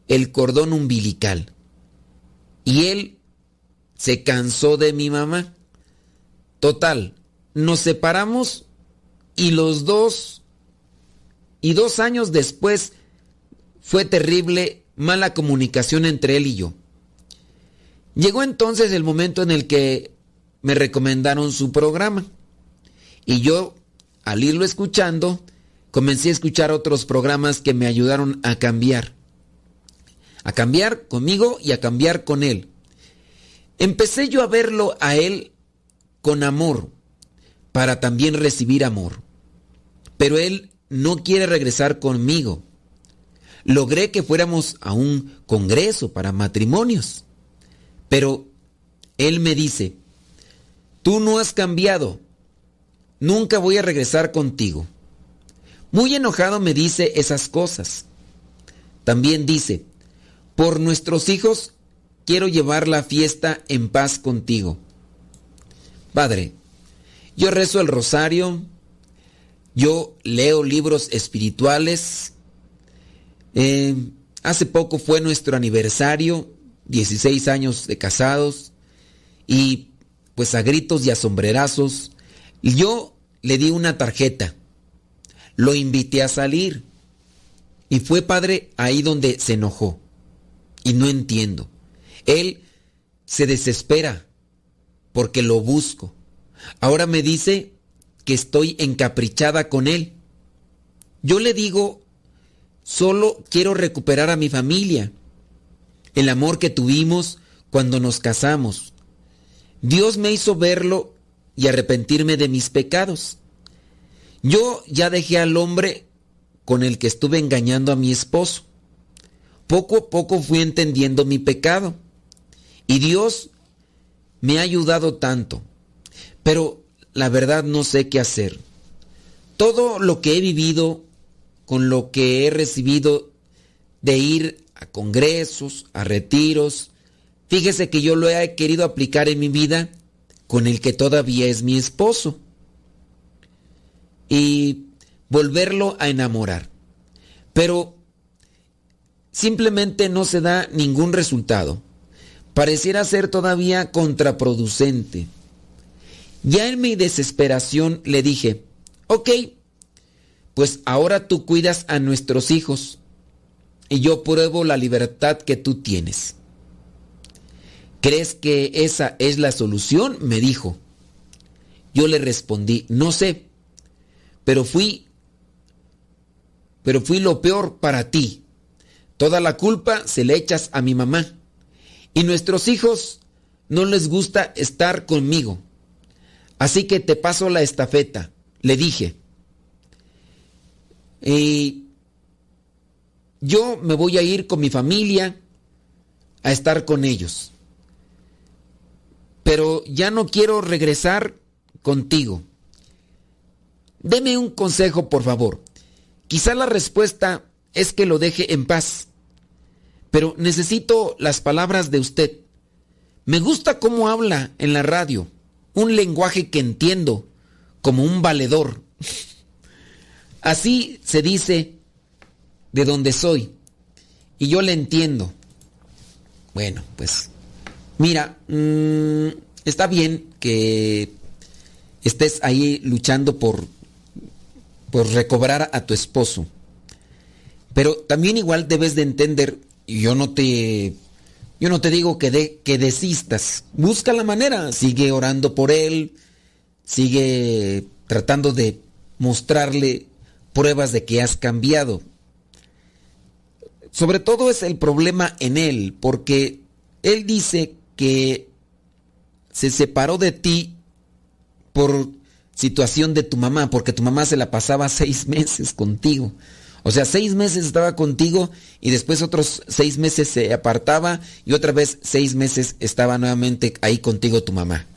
el 0.08 0.32
cordón 0.32 0.74
umbilical. 0.74 1.54
Y 2.64 2.86
él 2.86 3.18
se 3.96 4.24
cansó 4.24 4.78
de 4.78 4.94
mi 4.94 5.10
mamá. 5.10 5.54
Total, 6.60 7.16
nos 7.54 7.80
separamos 7.80 8.66
y 9.36 9.52
los 9.52 9.86
dos, 9.86 10.44
y 11.60 11.74
dos 11.74 12.00
años 12.00 12.32
después 12.32 12.94
fue 13.82 14.06
terrible 14.06 14.84
mala 14.96 15.34
comunicación 15.34 16.06
entre 16.06 16.38
él 16.38 16.48
y 16.48 16.56
yo. 16.56 16.74
Llegó 18.16 18.44
entonces 18.44 18.92
el 18.92 19.04
momento 19.04 19.42
en 19.42 19.52
el 19.52 19.68
que 19.68 20.12
me 20.62 20.76
recomendaron 20.76 21.52
su 21.52 21.72
programa 21.72 22.26
y 23.26 23.42
yo, 23.42 23.76
al 24.24 24.44
irlo 24.44 24.66
escuchando, 24.66 25.44
comencé 25.92 26.30
a 26.30 26.34
escuchar 26.34 26.72
otros 26.72 27.06
programas 27.06 27.62
que 27.62 27.74
me 27.74 27.88
ayudaron 27.88 28.40
a 28.44 28.56
cambiar. 28.56 29.14
A 30.44 30.52
cambiar 30.52 31.08
conmigo 31.08 31.58
y 31.62 31.72
a 31.72 31.80
cambiar 31.80 32.24
con 32.24 32.44
él. 32.44 32.70
Empecé 33.78 34.30
yo 34.30 34.42
a 34.42 34.48
verlo 34.48 34.98
a 35.00 35.16
él 35.16 35.52
con 36.22 36.44
amor, 36.44 36.90
para 37.72 38.00
también 38.00 38.36
recibir 38.36 38.84
amor. 38.84 39.22
Pero 40.18 40.38
él 40.38 40.72
no 40.90 41.24
quiere 41.24 41.46
regresar 41.46 42.00
conmigo. 42.00 42.64
Logré 43.64 44.12
que 44.12 44.24
fuéramos 44.24 44.78
a 44.82 44.94
un 44.94 45.38
congreso 45.46 46.12
para 46.12 46.32
matrimonios. 46.32 47.26
Pero 48.12 48.46
él 49.18 49.40
me 49.40 49.56
dice, 49.56 49.94
tú 51.02 51.22
no 51.22 51.40
has 51.40 51.54
cambiado, 51.54 52.20
nunca 53.22 53.58
voy 53.58 53.78
a 53.78 53.82
regresar 53.82 54.34
contigo. 54.34 54.86
Muy 55.94 56.14
enojado 56.14 56.60
me 56.60 56.74
dice 56.74 57.14
esas 57.16 57.48
cosas. 57.48 58.04
También 59.06 59.46
dice, 59.46 59.86
por 60.58 60.82
nuestros 60.82 61.30
hijos 61.30 61.72
quiero 62.26 62.50
llevar 62.50 62.90
la 62.90 63.02
fiesta 63.02 63.64
en 63.70 63.88
paz 63.88 64.20
contigo. 64.20 64.78
Padre, 66.14 66.52
yo 67.38 67.50
rezo 67.50 67.80
el 67.80 67.88
rosario, 67.88 68.62
yo 69.74 70.18
leo 70.24 70.66
libros 70.66 71.08
espirituales. 71.14 72.34
Eh, 73.54 73.96
hace 74.44 74.66
poco 74.66 75.00
fue 75.00 75.22
nuestro 75.22 75.56
aniversario, 75.56 76.50
16 76.92 77.48
años 77.48 77.88
de 77.88 77.98
casados, 77.98 78.74
y 79.48 79.88
pues 80.36 80.54
a 80.56 80.62
gritos 80.62 81.06
y 81.06 81.10
a 81.10 81.16
sombrerazos, 81.16 82.12
yo 82.62 83.16
le 83.42 83.58
di 83.58 83.70
una 83.72 83.98
tarjeta, 83.98 84.54
lo 85.56 85.74
invité 85.74 86.22
a 86.22 86.28
salir, 86.28 86.84
y 87.90 88.02
fue 88.02 88.22
padre 88.22 88.70
ahí 88.78 89.02
donde 89.02 89.40
se 89.40 89.54
enojó, 89.54 90.00
y 90.84 90.94
no 90.94 91.08
entiendo. 91.08 91.70
Él 92.26 92.60
se 93.26 93.48
desespera 93.48 94.26
porque 95.14 95.42
lo 95.42 95.62
busco. 95.62 96.14
Ahora 96.82 97.08
me 97.08 97.24
dice 97.24 97.72
que 98.26 98.34
estoy 98.34 98.76
encaprichada 98.80 99.70
con 99.70 99.88
él. 99.88 100.14
Yo 101.22 101.40
le 101.40 101.54
digo, 101.54 102.02
solo 102.84 103.44
quiero 103.50 103.74
recuperar 103.74 104.30
a 104.30 104.36
mi 104.36 104.50
familia, 104.50 105.12
el 106.16 106.30
amor 106.30 106.60
que 106.60 106.70
tuvimos 106.70 107.40
cuando 107.70 108.00
nos 108.00 108.20
casamos. 108.20 108.94
Dios 109.82 110.18
me 110.18 110.32
hizo 110.32 110.56
verlo 110.56 111.14
y 111.56 111.68
arrepentirme 111.68 112.38
de 112.38 112.50
mis 112.50 112.70
pecados. 112.70 113.38
Yo 114.44 114.84
ya 114.88 115.10
dejé 115.10 115.38
al 115.38 115.58
hombre 115.58 116.06
con 116.66 116.84
el 116.84 116.98
que 116.98 117.08
estuve 117.08 117.38
engañando 117.38 117.92
a 117.92 117.96
mi 117.96 118.12
esposo. 118.12 118.64
Poco 119.68 119.98
a 119.98 120.10
poco 120.10 120.42
fui 120.42 120.60
entendiendo 120.60 121.26
mi 121.26 121.40
pecado. 121.40 121.96
Y 122.88 123.00
Dios 123.00 123.50
me 124.42 124.60
ha 124.60 124.62
ayudado 124.62 125.16
tanto. 125.16 125.62
Pero 126.44 126.84
la 127.14 127.30
verdad 127.30 127.64
no 127.64 127.84
sé 127.84 128.10
qué 128.10 128.20
hacer. 128.20 128.60
Todo 129.58 130.00
lo 130.00 130.22
que 130.22 130.38
he 130.38 130.42
vivido, 130.42 131.04
con 131.66 131.90
lo 131.90 132.12
que 132.12 132.46
he 132.46 132.50
recibido 132.50 133.30
de 134.02 134.18
ir 134.18 134.61
a 134.82 134.86
congresos, 134.88 135.86
a 135.94 136.04
retiros, 136.04 136.90
fíjese 137.48 137.90
que 137.90 138.02
yo 138.02 138.16
lo 138.16 138.30
he 138.30 138.56
querido 138.56 138.84
aplicar 138.84 139.30
en 139.30 139.40
mi 139.40 139.48
vida 139.48 139.90
con 140.48 140.68
el 140.68 140.82
que 140.82 140.92
todavía 140.92 141.46
es 141.46 141.64
mi 141.64 141.78
esposo. 141.78 142.40
Y 144.28 144.88
volverlo 145.30 145.96
a 146.00 146.10
enamorar. 146.10 146.70
Pero 147.54 147.96
simplemente 149.32 150.10
no 150.10 150.26
se 150.26 150.42
da 150.42 150.68
ningún 150.74 151.14
resultado. 151.14 151.82
Pareciera 152.54 153.06
ser 153.06 153.28
todavía 153.28 153.92
contraproducente. 153.92 155.28
Ya 156.44 156.68
en 156.68 156.82
mi 156.82 156.96
desesperación 156.96 158.02
le 158.04 158.24
dije, 158.24 158.64
ok, 159.08 159.30
pues 160.54 160.80
ahora 160.86 161.28
tú 161.28 161.46
cuidas 161.46 161.86
a 161.88 162.00
nuestros 162.00 162.52
hijos 162.52 163.00
y 163.92 164.00
yo 164.00 164.24
pruebo 164.24 164.64
la 164.64 164.78
libertad 164.78 165.38
que 165.38 165.58
tú 165.58 165.82
tienes. 165.82 166.36
¿Crees 168.00 168.36
que 168.36 168.72
esa 168.74 169.18
es 169.20 169.38
la 169.38 169.52
solución? 169.52 170.18
me 170.22 170.40
dijo. 170.40 170.78
Yo 171.94 172.08
le 172.08 172.18
respondí, 172.18 172.86
no 172.88 173.12
sé, 173.12 173.48
pero 174.46 174.64
fui, 174.64 175.08
pero 176.84 177.02
fui 177.02 177.20
lo 177.20 177.42
peor 177.42 177.80
para 177.82 178.10
ti. 178.10 178.46
Toda 179.18 179.42
la 179.42 179.58
culpa 179.58 180.08
se 180.08 180.24
le 180.24 180.38
echas 180.38 180.70
a 180.72 180.82
mi 180.82 180.96
mamá. 180.96 181.28
Y 182.14 182.24
nuestros 182.24 182.70
hijos 182.70 183.20
no 183.68 183.84
les 183.84 184.08
gusta 184.08 184.54
estar 184.56 185.06
conmigo. 185.06 185.60
Así 186.60 186.86
que 186.86 187.02
te 187.02 187.18
paso 187.18 187.50
la 187.50 187.62
estafeta, 187.62 188.32
le 188.62 188.78
dije. 188.78 189.16
Y 191.22 191.88
yo 193.42 193.78
me 193.82 193.96
voy 193.96 194.18
a 194.18 194.22
ir 194.22 194.48
con 194.48 194.60
mi 194.60 194.70
familia 194.70 195.36
a 196.44 196.52
estar 196.52 196.86
con 196.86 197.04
ellos. 197.04 197.52
Pero 199.44 199.84
ya 199.86 200.12
no 200.12 200.28
quiero 200.28 200.62
regresar 200.62 201.36
contigo. 201.82 202.44
Deme 204.00 204.38
un 204.38 204.52
consejo, 204.52 205.10
por 205.10 205.24
favor. 205.24 205.62
Quizá 206.28 206.56
la 206.56 206.66
respuesta 206.66 207.44
es 207.74 207.94
que 207.94 208.06
lo 208.06 208.20
deje 208.20 208.54
en 208.54 208.66
paz. 208.66 209.08
Pero 210.12 210.36
necesito 210.38 211.16
las 211.20 211.42
palabras 211.42 211.92
de 211.92 212.00
usted. 212.00 212.38
Me 213.26 213.40
gusta 213.40 213.80
cómo 213.80 214.10
habla 214.10 214.52
en 214.58 214.74
la 214.74 214.84
radio 214.84 215.28
un 215.74 215.96
lenguaje 215.96 216.50
que 216.50 216.60
entiendo 216.60 217.28
como 217.82 218.04
un 218.04 218.22
valedor. 218.22 218.82
Así 220.42 221.00
se 221.04 221.22
dice 221.22 221.81
de 222.72 222.86
donde 222.86 223.14
soy. 223.14 223.52
Y 224.40 224.48
yo 224.48 224.62
le 224.62 224.74
entiendo. 224.74 225.32
Bueno, 226.54 226.82
pues 226.96 227.30
mira, 227.98 228.38
mm, 228.48 229.28
está 229.66 229.88
bien 229.88 230.26
que 230.40 231.12
estés 232.04 232.40
ahí 232.42 232.80
luchando 232.84 233.38
por, 233.38 233.66
por 234.90 235.08
recobrar 235.08 235.70
a 235.74 235.86
tu 235.86 235.94
esposo. 235.94 236.46
Pero 237.74 237.96
también 237.96 238.38
igual 238.38 238.68
debes 238.68 238.96
de 238.96 239.04
entender, 239.04 239.58
yo 239.88 240.16
no 240.16 240.32
te 240.32 240.94
yo 241.62 241.70
no 241.70 241.80
te 241.80 241.92
digo 241.92 242.18
que, 242.18 242.32
de, 242.32 242.60
que 242.64 242.80
desistas. 242.80 243.66
Busca 243.74 244.14
la 244.14 244.24
manera. 244.24 244.72
Sigue 244.72 245.12
orando 245.12 245.54
por 245.54 245.70
él. 245.70 246.14
Sigue 246.84 247.86
tratando 248.08 248.52
de 248.52 248.80
mostrarle 249.20 250.08
pruebas 250.54 250.92
de 250.92 251.06
que 251.06 251.22
has 251.22 251.38
cambiado. 251.38 252.02
Sobre 253.92 254.20
todo 254.20 254.50
es 254.50 254.64
el 254.64 254.78
problema 254.78 255.36
en 255.40 255.58
él, 255.58 255.96
porque 256.00 256.62
él 257.04 257.26
dice 257.26 257.76
que 257.96 258.50
se 259.52 259.70
separó 259.70 260.18
de 260.18 260.32
ti 260.32 260.76
por 261.74 262.10
situación 262.56 263.14
de 263.14 263.24
tu 263.24 263.38
mamá, 263.38 263.70
porque 263.70 263.94
tu 263.94 264.04
mamá 264.04 264.26
se 264.26 264.38
la 264.38 264.52
pasaba 264.52 264.90
seis 264.90 265.28
meses 265.28 265.74
contigo. 265.74 266.32
O 266.84 266.90
sea, 266.90 267.06
seis 267.06 267.36
meses 267.36 267.66
estaba 267.66 267.96
contigo 267.96 268.50
y 268.80 268.90
después 268.90 269.22
otros 269.22 269.62
seis 269.68 270.00
meses 270.00 270.30
se 270.30 270.52
apartaba 270.52 271.20
y 271.46 271.54
otra 271.54 271.72
vez 271.72 272.00
seis 272.02 272.34
meses 272.34 272.76
estaba 272.80 273.20
nuevamente 273.20 273.74
ahí 273.82 274.00
contigo 274.00 274.42
tu 274.42 274.52
mamá. 274.52 274.88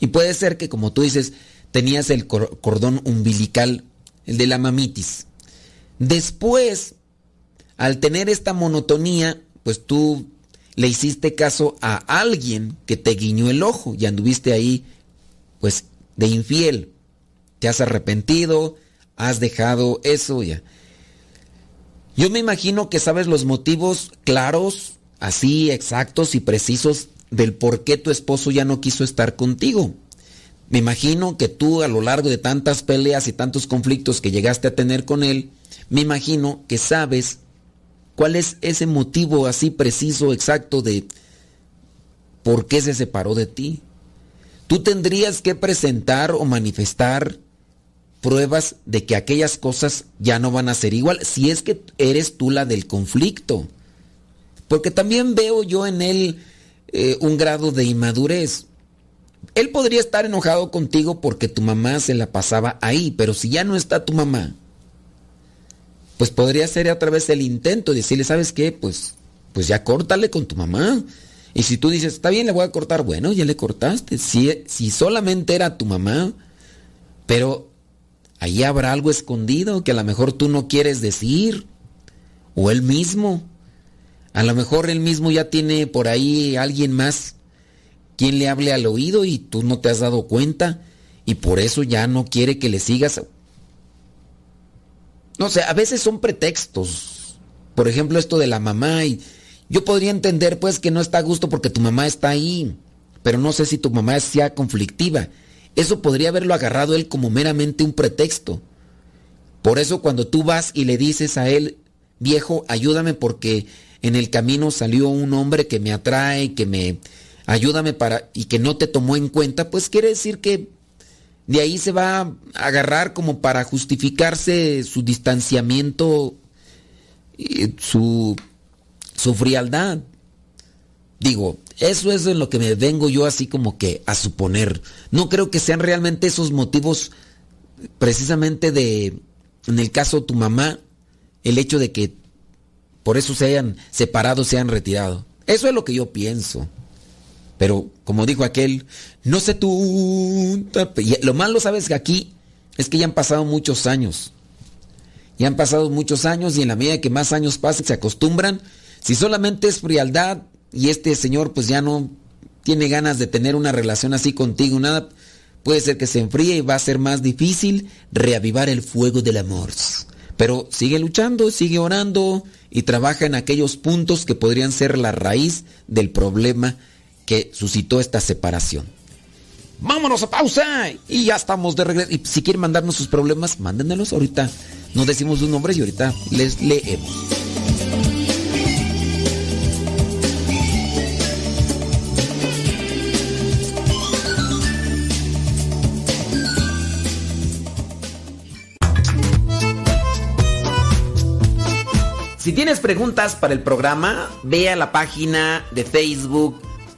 Y 0.00 0.08
puede 0.08 0.34
ser 0.34 0.56
que, 0.56 0.68
como 0.68 0.92
tú 0.92 1.02
dices, 1.02 1.34
tenías 1.70 2.10
el 2.10 2.26
cordón 2.26 3.00
umbilical, 3.04 3.84
el 4.26 4.38
de 4.38 4.46
la 4.48 4.58
mamitis. 4.58 5.26
Después, 6.00 6.94
al 7.80 7.96
tener 7.96 8.28
esta 8.28 8.52
monotonía, 8.52 9.40
pues 9.62 9.86
tú 9.86 10.26
le 10.74 10.86
hiciste 10.86 11.34
caso 11.34 11.76
a 11.80 11.96
alguien 11.96 12.76
que 12.84 12.98
te 12.98 13.12
guiñó 13.12 13.48
el 13.48 13.62
ojo 13.62 13.96
y 13.98 14.04
anduviste 14.04 14.52
ahí, 14.52 14.84
pues, 15.60 15.86
de 16.14 16.26
infiel. 16.26 16.92
Te 17.58 17.68
has 17.68 17.80
arrepentido, 17.80 18.76
has 19.16 19.40
dejado 19.40 20.02
eso 20.04 20.42
ya. 20.42 20.62
Yo 22.18 22.28
me 22.28 22.38
imagino 22.38 22.90
que 22.90 23.00
sabes 23.00 23.26
los 23.26 23.46
motivos 23.46 24.12
claros, 24.24 24.96
así 25.18 25.70
exactos 25.70 26.34
y 26.34 26.40
precisos 26.40 27.08
del 27.30 27.54
por 27.54 27.82
qué 27.82 27.96
tu 27.96 28.10
esposo 28.10 28.50
ya 28.50 28.66
no 28.66 28.82
quiso 28.82 29.04
estar 29.04 29.36
contigo. 29.36 29.94
Me 30.68 30.80
imagino 30.80 31.38
que 31.38 31.48
tú 31.48 31.82
a 31.82 31.88
lo 31.88 32.02
largo 32.02 32.28
de 32.28 32.36
tantas 32.36 32.82
peleas 32.82 33.26
y 33.26 33.32
tantos 33.32 33.66
conflictos 33.66 34.20
que 34.20 34.30
llegaste 34.30 34.68
a 34.68 34.74
tener 34.74 35.06
con 35.06 35.24
él, 35.24 35.48
me 35.88 36.02
imagino 36.02 36.62
que 36.68 36.76
sabes 36.76 37.39
cuál 38.20 38.36
es 38.36 38.58
ese 38.60 38.84
motivo 38.84 39.46
así 39.46 39.70
preciso, 39.70 40.34
exacto 40.34 40.82
de 40.82 41.06
por 42.42 42.66
qué 42.66 42.82
se 42.82 42.92
separó 42.92 43.34
de 43.34 43.46
ti. 43.46 43.80
Tú 44.66 44.82
tendrías 44.82 45.40
que 45.40 45.54
presentar 45.54 46.32
o 46.32 46.44
manifestar 46.44 47.38
pruebas 48.20 48.76
de 48.84 49.06
que 49.06 49.16
aquellas 49.16 49.56
cosas 49.56 50.04
ya 50.18 50.38
no 50.38 50.50
van 50.50 50.68
a 50.68 50.74
ser 50.74 50.92
igual, 50.92 51.20
si 51.24 51.50
es 51.50 51.62
que 51.62 51.80
eres 51.96 52.36
tú 52.36 52.50
la 52.50 52.66
del 52.66 52.86
conflicto. 52.86 53.66
Porque 54.68 54.90
también 54.90 55.34
veo 55.34 55.62
yo 55.62 55.86
en 55.86 56.02
él 56.02 56.44
eh, 56.88 57.16
un 57.22 57.38
grado 57.38 57.72
de 57.72 57.84
inmadurez. 57.84 58.66
Él 59.54 59.70
podría 59.70 60.00
estar 60.00 60.26
enojado 60.26 60.70
contigo 60.70 61.22
porque 61.22 61.48
tu 61.48 61.62
mamá 61.62 62.00
se 62.00 62.12
la 62.12 62.30
pasaba 62.30 62.78
ahí, 62.82 63.12
pero 63.12 63.32
si 63.32 63.48
ya 63.48 63.64
no 63.64 63.76
está 63.76 64.04
tu 64.04 64.12
mamá, 64.12 64.54
pues 66.20 66.30
podría 66.30 66.68
ser 66.68 66.90
otra 66.90 67.08
vez 67.08 67.30
el 67.30 67.40
intento 67.40 67.92
de 67.92 67.96
decirle, 67.96 68.24
¿sabes 68.24 68.52
qué? 68.52 68.72
Pues, 68.72 69.14
pues 69.54 69.68
ya 69.68 69.84
córtale 69.84 70.28
con 70.28 70.44
tu 70.44 70.54
mamá. 70.54 71.02
Y 71.54 71.62
si 71.62 71.78
tú 71.78 71.88
dices, 71.88 72.12
está 72.12 72.28
bien, 72.28 72.44
le 72.44 72.52
voy 72.52 72.62
a 72.64 72.70
cortar, 72.70 73.04
bueno, 73.04 73.32
ya 73.32 73.46
le 73.46 73.56
cortaste. 73.56 74.18
Si, 74.18 74.64
si 74.66 74.90
solamente 74.90 75.54
era 75.54 75.78
tu 75.78 75.86
mamá, 75.86 76.34
pero 77.24 77.70
Ahí 78.40 78.62
habrá 78.62 78.92
algo 78.92 79.10
escondido 79.10 79.84
que 79.84 79.90
a 79.90 79.94
lo 79.94 80.02
mejor 80.02 80.32
tú 80.32 80.48
no 80.48 80.66
quieres 80.66 81.02
decir. 81.02 81.66
O 82.54 82.70
él 82.70 82.82
mismo. 82.82 83.42
A 84.32 84.42
lo 84.42 84.54
mejor 84.54 84.88
él 84.88 85.00
mismo 85.00 85.30
ya 85.30 85.50
tiene 85.50 85.86
por 85.86 86.08
ahí 86.08 86.56
alguien 86.56 86.92
más 86.92 87.36
quien 88.16 88.38
le 88.38 88.48
hable 88.48 88.72
al 88.72 88.86
oído 88.86 89.24
y 89.24 89.38
tú 89.38 89.62
no 89.62 89.78
te 89.78 89.90
has 89.90 90.00
dado 90.00 90.26
cuenta 90.26 90.82
y 91.24 91.36
por 91.36 91.58
eso 91.58 91.82
ya 91.82 92.06
no 92.06 92.24
quiere 92.24 92.58
que 92.58 92.68
le 92.68 92.78
sigas. 92.80 93.20
No 95.40 95.48
sé, 95.48 95.62
a 95.62 95.72
veces 95.72 96.02
son 96.02 96.20
pretextos. 96.20 97.38
Por 97.74 97.88
ejemplo, 97.88 98.18
esto 98.18 98.36
de 98.36 98.46
la 98.46 98.60
mamá 98.60 99.06
y 99.06 99.20
yo 99.70 99.86
podría 99.86 100.10
entender 100.10 100.60
pues 100.60 100.78
que 100.78 100.90
no 100.90 101.00
está 101.00 101.16
a 101.16 101.22
gusto 101.22 101.48
porque 101.48 101.70
tu 101.70 101.80
mamá 101.80 102.06
está 102.06 102.28
ahí, 102.28 102.76
pero 103.22 103.38
no 103.38 103.50
sé 103.52 103.64
si 103.64 103.78
tu 103.78 103.90
mamá 103.90 104.20
sea 104.20 104.54
conflictiva. 104.54 105.28
Eso 105.76 106.02
podría 106.02 106.28
haberlo 106.28 106.52
agarrado 106.52 106.94
él 106.94 107.08
como 107.08 107.30
meramente 107.30 107.84
un 107.84 107.94
pretexto. 107.94 108.60
Por 109.62 109.78
eso 109.78 110.02
cuando 110.02 110.26
tú 110.26 110.42
vas 110.42 110.72
y 110.74 110.84
le 110.84 110.98
dices 110.98 111.38
a 111.38 111.48
él, 111.48 111.78
viejo, 112.18 112.66
ayúdame 112.68 113.14
porque 113.14 113.64
en 114.02 114.16
el 114.16 114.28
camino 114.28 114.70
salió 114.70 115.08
un 115.08 115.32
hombre 115.32 115.66
que 115.66 115.80
me 115.80 115.92
atrae, 115.92 116.52
que 116.52 116.66
me 116.66 116.98
ayúdame 117.46 117.94
para 117.94 118.28
y 118.34 118.44
que 118.44 118.58
no 118.58 118.76
te 118.76 118.88
tomó 118.88 119.16
en 119.16 119.30
cuenta, 119.30 119.70
pues 119.70 119.88
quiere 119.88 120.08
decir 120.08 120.40
que 120.40 120.68
de 121.50 121.60
ahí 121.60 121.78
se 121.78 121.90
va 121.90 122.20
a 122.20 122.32
agarrar 122.54 123.12
como 123.12 123.40
para 123.40 123.64
justificarse 123.64 124.84
su 124.84 125.02
distanciamiento, 125.02 126.36
su, 127.76 128.36
su 129.16 129.34
frialdad. 129.34 129.98
Digo, 131.18 131.58
eso 131.80 132.12
es 132.12 132.24
en 132.28 132.38
lo 132.38 132.48
que 132.50 132.60
me 132.60 132.76
vengo 132.76 133.08
yo 133.08 133.26
así 133.26 133.48
como 133.48 133.78
que 133.78 134.00
a 134.06 134.14
suponer. 134.14 134.80
No 135.10 135.28
creo 135.28 135.50
que 135.50 135.58
sean 135.58 135.80
realmente 135.80 136.28
esos 136.28 136.52
motivos 136.52 137.10
precisamente 137.98 138.70
de, 138.70 139.18
en 139.66 139.78
el 139.80 139.90
caso 139.90 140.20
de 140.20 140.26
tu 140.26 140.34
mamá, 140.34 140.78
el 141.42 141.58
hecho 141.58 141.80
de 141.80 141.90
que 141.90 142.14
por 143.02 143.16
eso 143.16 143.34
se 143.34 143.46
hayan 143.46 143.76
separado, 143.90 144.44
se 144.44 144.54
hayan 144.54 144.68
retirado. 144.68 145.26
Eso 145.48 145.66
es 145.66 145.74
lo 145.74 145.84
que 145.84 145.94
yo 145.94 146.12
pienso. 146.12 146.68
Pero 147.60 147.90
como 148.04 148.24
dijo 148.24 148.42
aquel, 148.42 148.86
no 149.22 149.38
sé 149.38 149.52
tú. 149.52 150.64
Lo 151.20 151.34
malo, 151.34 151.60
sabes 151.60 151.88
que 151.88 151.94
aquí 151.94 152.32
es 152.78 152.88
que 152.88 152.96
ya 152.96 153.04
han 153.04 153.12
pasado 153.12 153.44
muchos 153.44 153.86
años. 153.86 154.32
Ya 155.38 155.46
han 155.46 155.56
pasado 155.56 155.90
muchos 155.90 156.24
años 156.24 156.56
y 156.56 156.62
en 156.62 156.68
la 156.68 156.76
medida 156.76 157.02
que 157.02 157.10
más 157.10 157.34
años 157.34 157.58
pasen 157.58 157.84
se 157.84 157.92
acostumbran. 157.92 158.62
Si 159.02 159.14
solamente 159.14 159.68
es 159.68 159.80
frialdad, 159.80 160.38
y 160.72 160.88
este 160.88 161.14
señor 161.14 161.52
pues 161.52 161.68
ya 161.68 161.82
no 161.82 162.08
tiene 162.62 162.88
ganas 162.88 163.18
de 163.18 163.26
tener 163.26 163.54
una 163.54 163.72
relación 163.72 164.14
así 164.14 164.32
contigo, 164.32 164.80
nada, 164.80 165.10
puede 165.62 165.82
ser 165.82 165.98
que 165.98 166.06
se 166.06 166.20
enfríe 166.20 166.56
y 166.56 166.60
va 166.62 166.76
a 166.76 166.78
ser 166.78 166.98
más 166.98 167.20
difícil 167.20 167.90
reavivar 168.10 168.70
el 168.70 168.80
fuego 168.80 169.20
del 169.20 169.36
amor. 169.36 169.68
Pero 170.38 170.66
sigue 170.70 170.98
luchando, 170.98 171.50
sigue 171.50 171.78
orando 171.78 172.42
y 172.70 172.84
trabaja 172.84 173.26
en 173.26 173.34
aquellos 173.34 173.76
puntos 173.76 174.24
que 174.24 174.34
podrían 174.34 174.72
ser 174.72 174.96
la 174.96 175.12
raíz 175.12 175.64
del 175.88 176.08
problema 176.08 176.78
que 177.30 177.48
suscitó 177.54 178.00
esta 178.00 178.20
separación. 178.20 178.84
Vámonos 179.78 180.24
a 180.24 180.30
pausa 180.30 180.90
y 181.06 181.26
ya 181.26 181.36
estamos 181.36 181.76
de 181.76 181.84
regreso. 181.84 182.10
Y 182.10 182.20
si 182.24 182.42
quieren 182.42 182.60
mandarnos 182.60 182.96
sus 182.96 183.06
problemas, 183.06 183.60
mándenlos 183.60 184.12
ahorita. 184.12 184.50
Nos 184.94 185.06
decimos 185.06 185.38
sus 185.38 185.48
nombres 185.48 185.76
y 185.76 185.80
ahorita 185.80 186.12
les 186.32 186.60
leemos. 186.60 187.08
Si 202.38 202.52
tienes 202.52 202.80
preguntas 202.80 203.36
para 203.36 203.54
el 203.54 203.62
programa, 203.62 204.28
ve 204.42 204.68
a 204.68 204.74
la 204.74 204.90
página 204.90 205.64
de 205.70 205.84
Facebook 205.84 206.69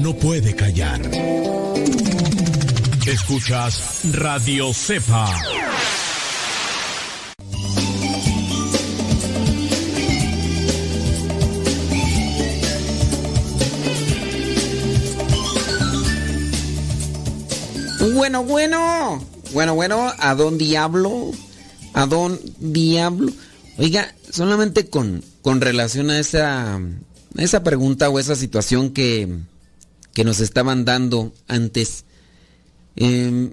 no 0.00 0.14
puede 0.14 0.54
callar. 0.54 1.00
Escuchas 3.06 4.00
Radio 4.12 4.72
Cepa. 4.72 5.28
Bueno, 18.14 18.44
bueno. 18.44 19.24
Bueno, 19.52 19.74
bueno, 19.74 20.12
¿a 20.18 20.34
don 20.34 20.58
diablo? 20.58 21.30
¿A 21.92 22.06
don 22.06 22.40
diablo? 22.58 23.32
Oiga, 23.78 24.14
solamente 24.30 24.88
con, 24.88 25.22
con 25.42 25.60
relación 25.60 26.10
a 26.10 26.18
esa, 26.18 26.76
a 26.76 26.80
esa 27.36 27.62
pregunta 27.62 28.08
o 28.08 28.18
esa 28.18 28.34
situación 28.34 28.90
que, 28.90 29.28
que 30.14 30.24
nos 30.24 30.40
estaban 30.40 30.84
dando 30.84 31.34
antes. 31.46 32.04
Eh, 32.96 33.52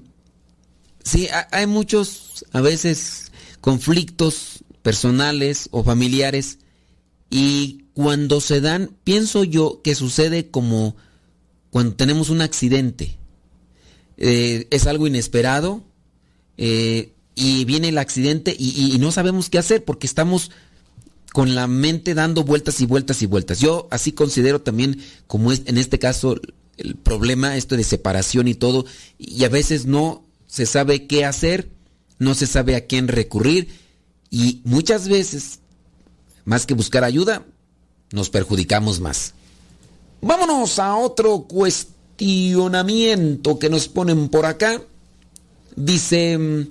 sí, 1.03 1.27
hay 1.51 1.67
muchos, 1.67 2.45
a 2.53 2.61
veces, 2.61 3.31
conflictos 3.59 4.63
personales 4.81 5.67
o 5.71 5.83
familiares 5.83 6.59
y 7.29 7.85
cuando 7.93 8.41
se 8.41 8.61
dan, 8.61 8.95
pienso 9.03 9.43
yo 9.43 9.81
que 9.83 9.95
sucede 9.95 10.49
como 10.49 10.95
cuando 11.69 11.95
tenemos 11.95 12.29
un 12.29 12.41
accidente. 12.41 13.17
Eh, 14.17 14.67
es 14.69 14.85
algo 14.85 15.07
inesperado 15.07 15.83
eh, 16.57 17.13
y 17.33 17.65
viene 17.65 17.89
el 17.89 17.97
accidente 17.97 18.55
y, 18.57 18.97
no 18.99 19.11
sabemos 19.11 19.49
qué 19.49 19.57
hacer 19.57 19.83
porque 19.83 20.05
estamos 20.05 20.51
con 21.31 21.55
la 21.55 21.67
mente 21.67 22.13
dando 22.13 22.43
vueltas 22.43 22.81
y 22.81 22.85
vueltas 22.85 23.21
y 23.21 23.25
vueltas. 23.25 23.59
Yo 23.59 23.87
así 23.91 24.11
considero 24.11 24.61
también, 24.61 25.01
como 25.27 25.51
es 25.51 25.63
en 25.65 25.77
este 25.77 25.99
caso, 25.99 26.39
el 26.77 26.95
problema, 26.95 27.57
esto 27.57 27.77
de 27.77 27.83
separación 27.83 28.47
y 28.47 28.55
todo, 28.55 28.85
y 29.17 29.43
a 29.43 29.49
veces 29.49 29.85
no 29.85 30.25
se 30.47 30.65
sabe 30.65 31.07
qué 31.07 31.25
hacer, 31.25 31.69
no 32.19 32.35
se 32.35 32.47
sabe 32.47 32.75
a 32.75 32.85
quién 32.85 33.07
recurrir 33.07 33.69
y 34.29 34.61
muchas 34.63 35.07
veces, 35.07 35.59
más 36.45 36.65
que 36.65 36.73
buscar 36.73 37.03
ayuda, 37.03 37.45
nos 38.11 38.29
perjudicamos 38.29 38.99
más. 38.99 39.33
Vámonos 40.21 40.79
a 40.79 40.95
otro 40.95 41.43
cuestionamiento 41.43 43.57
que 43.57 43.69
nos 43.69 43.87
ponen 43.87 44.29
por 44.29 44.45
acá. 44.45 44.81
Dice, 45.75 46.67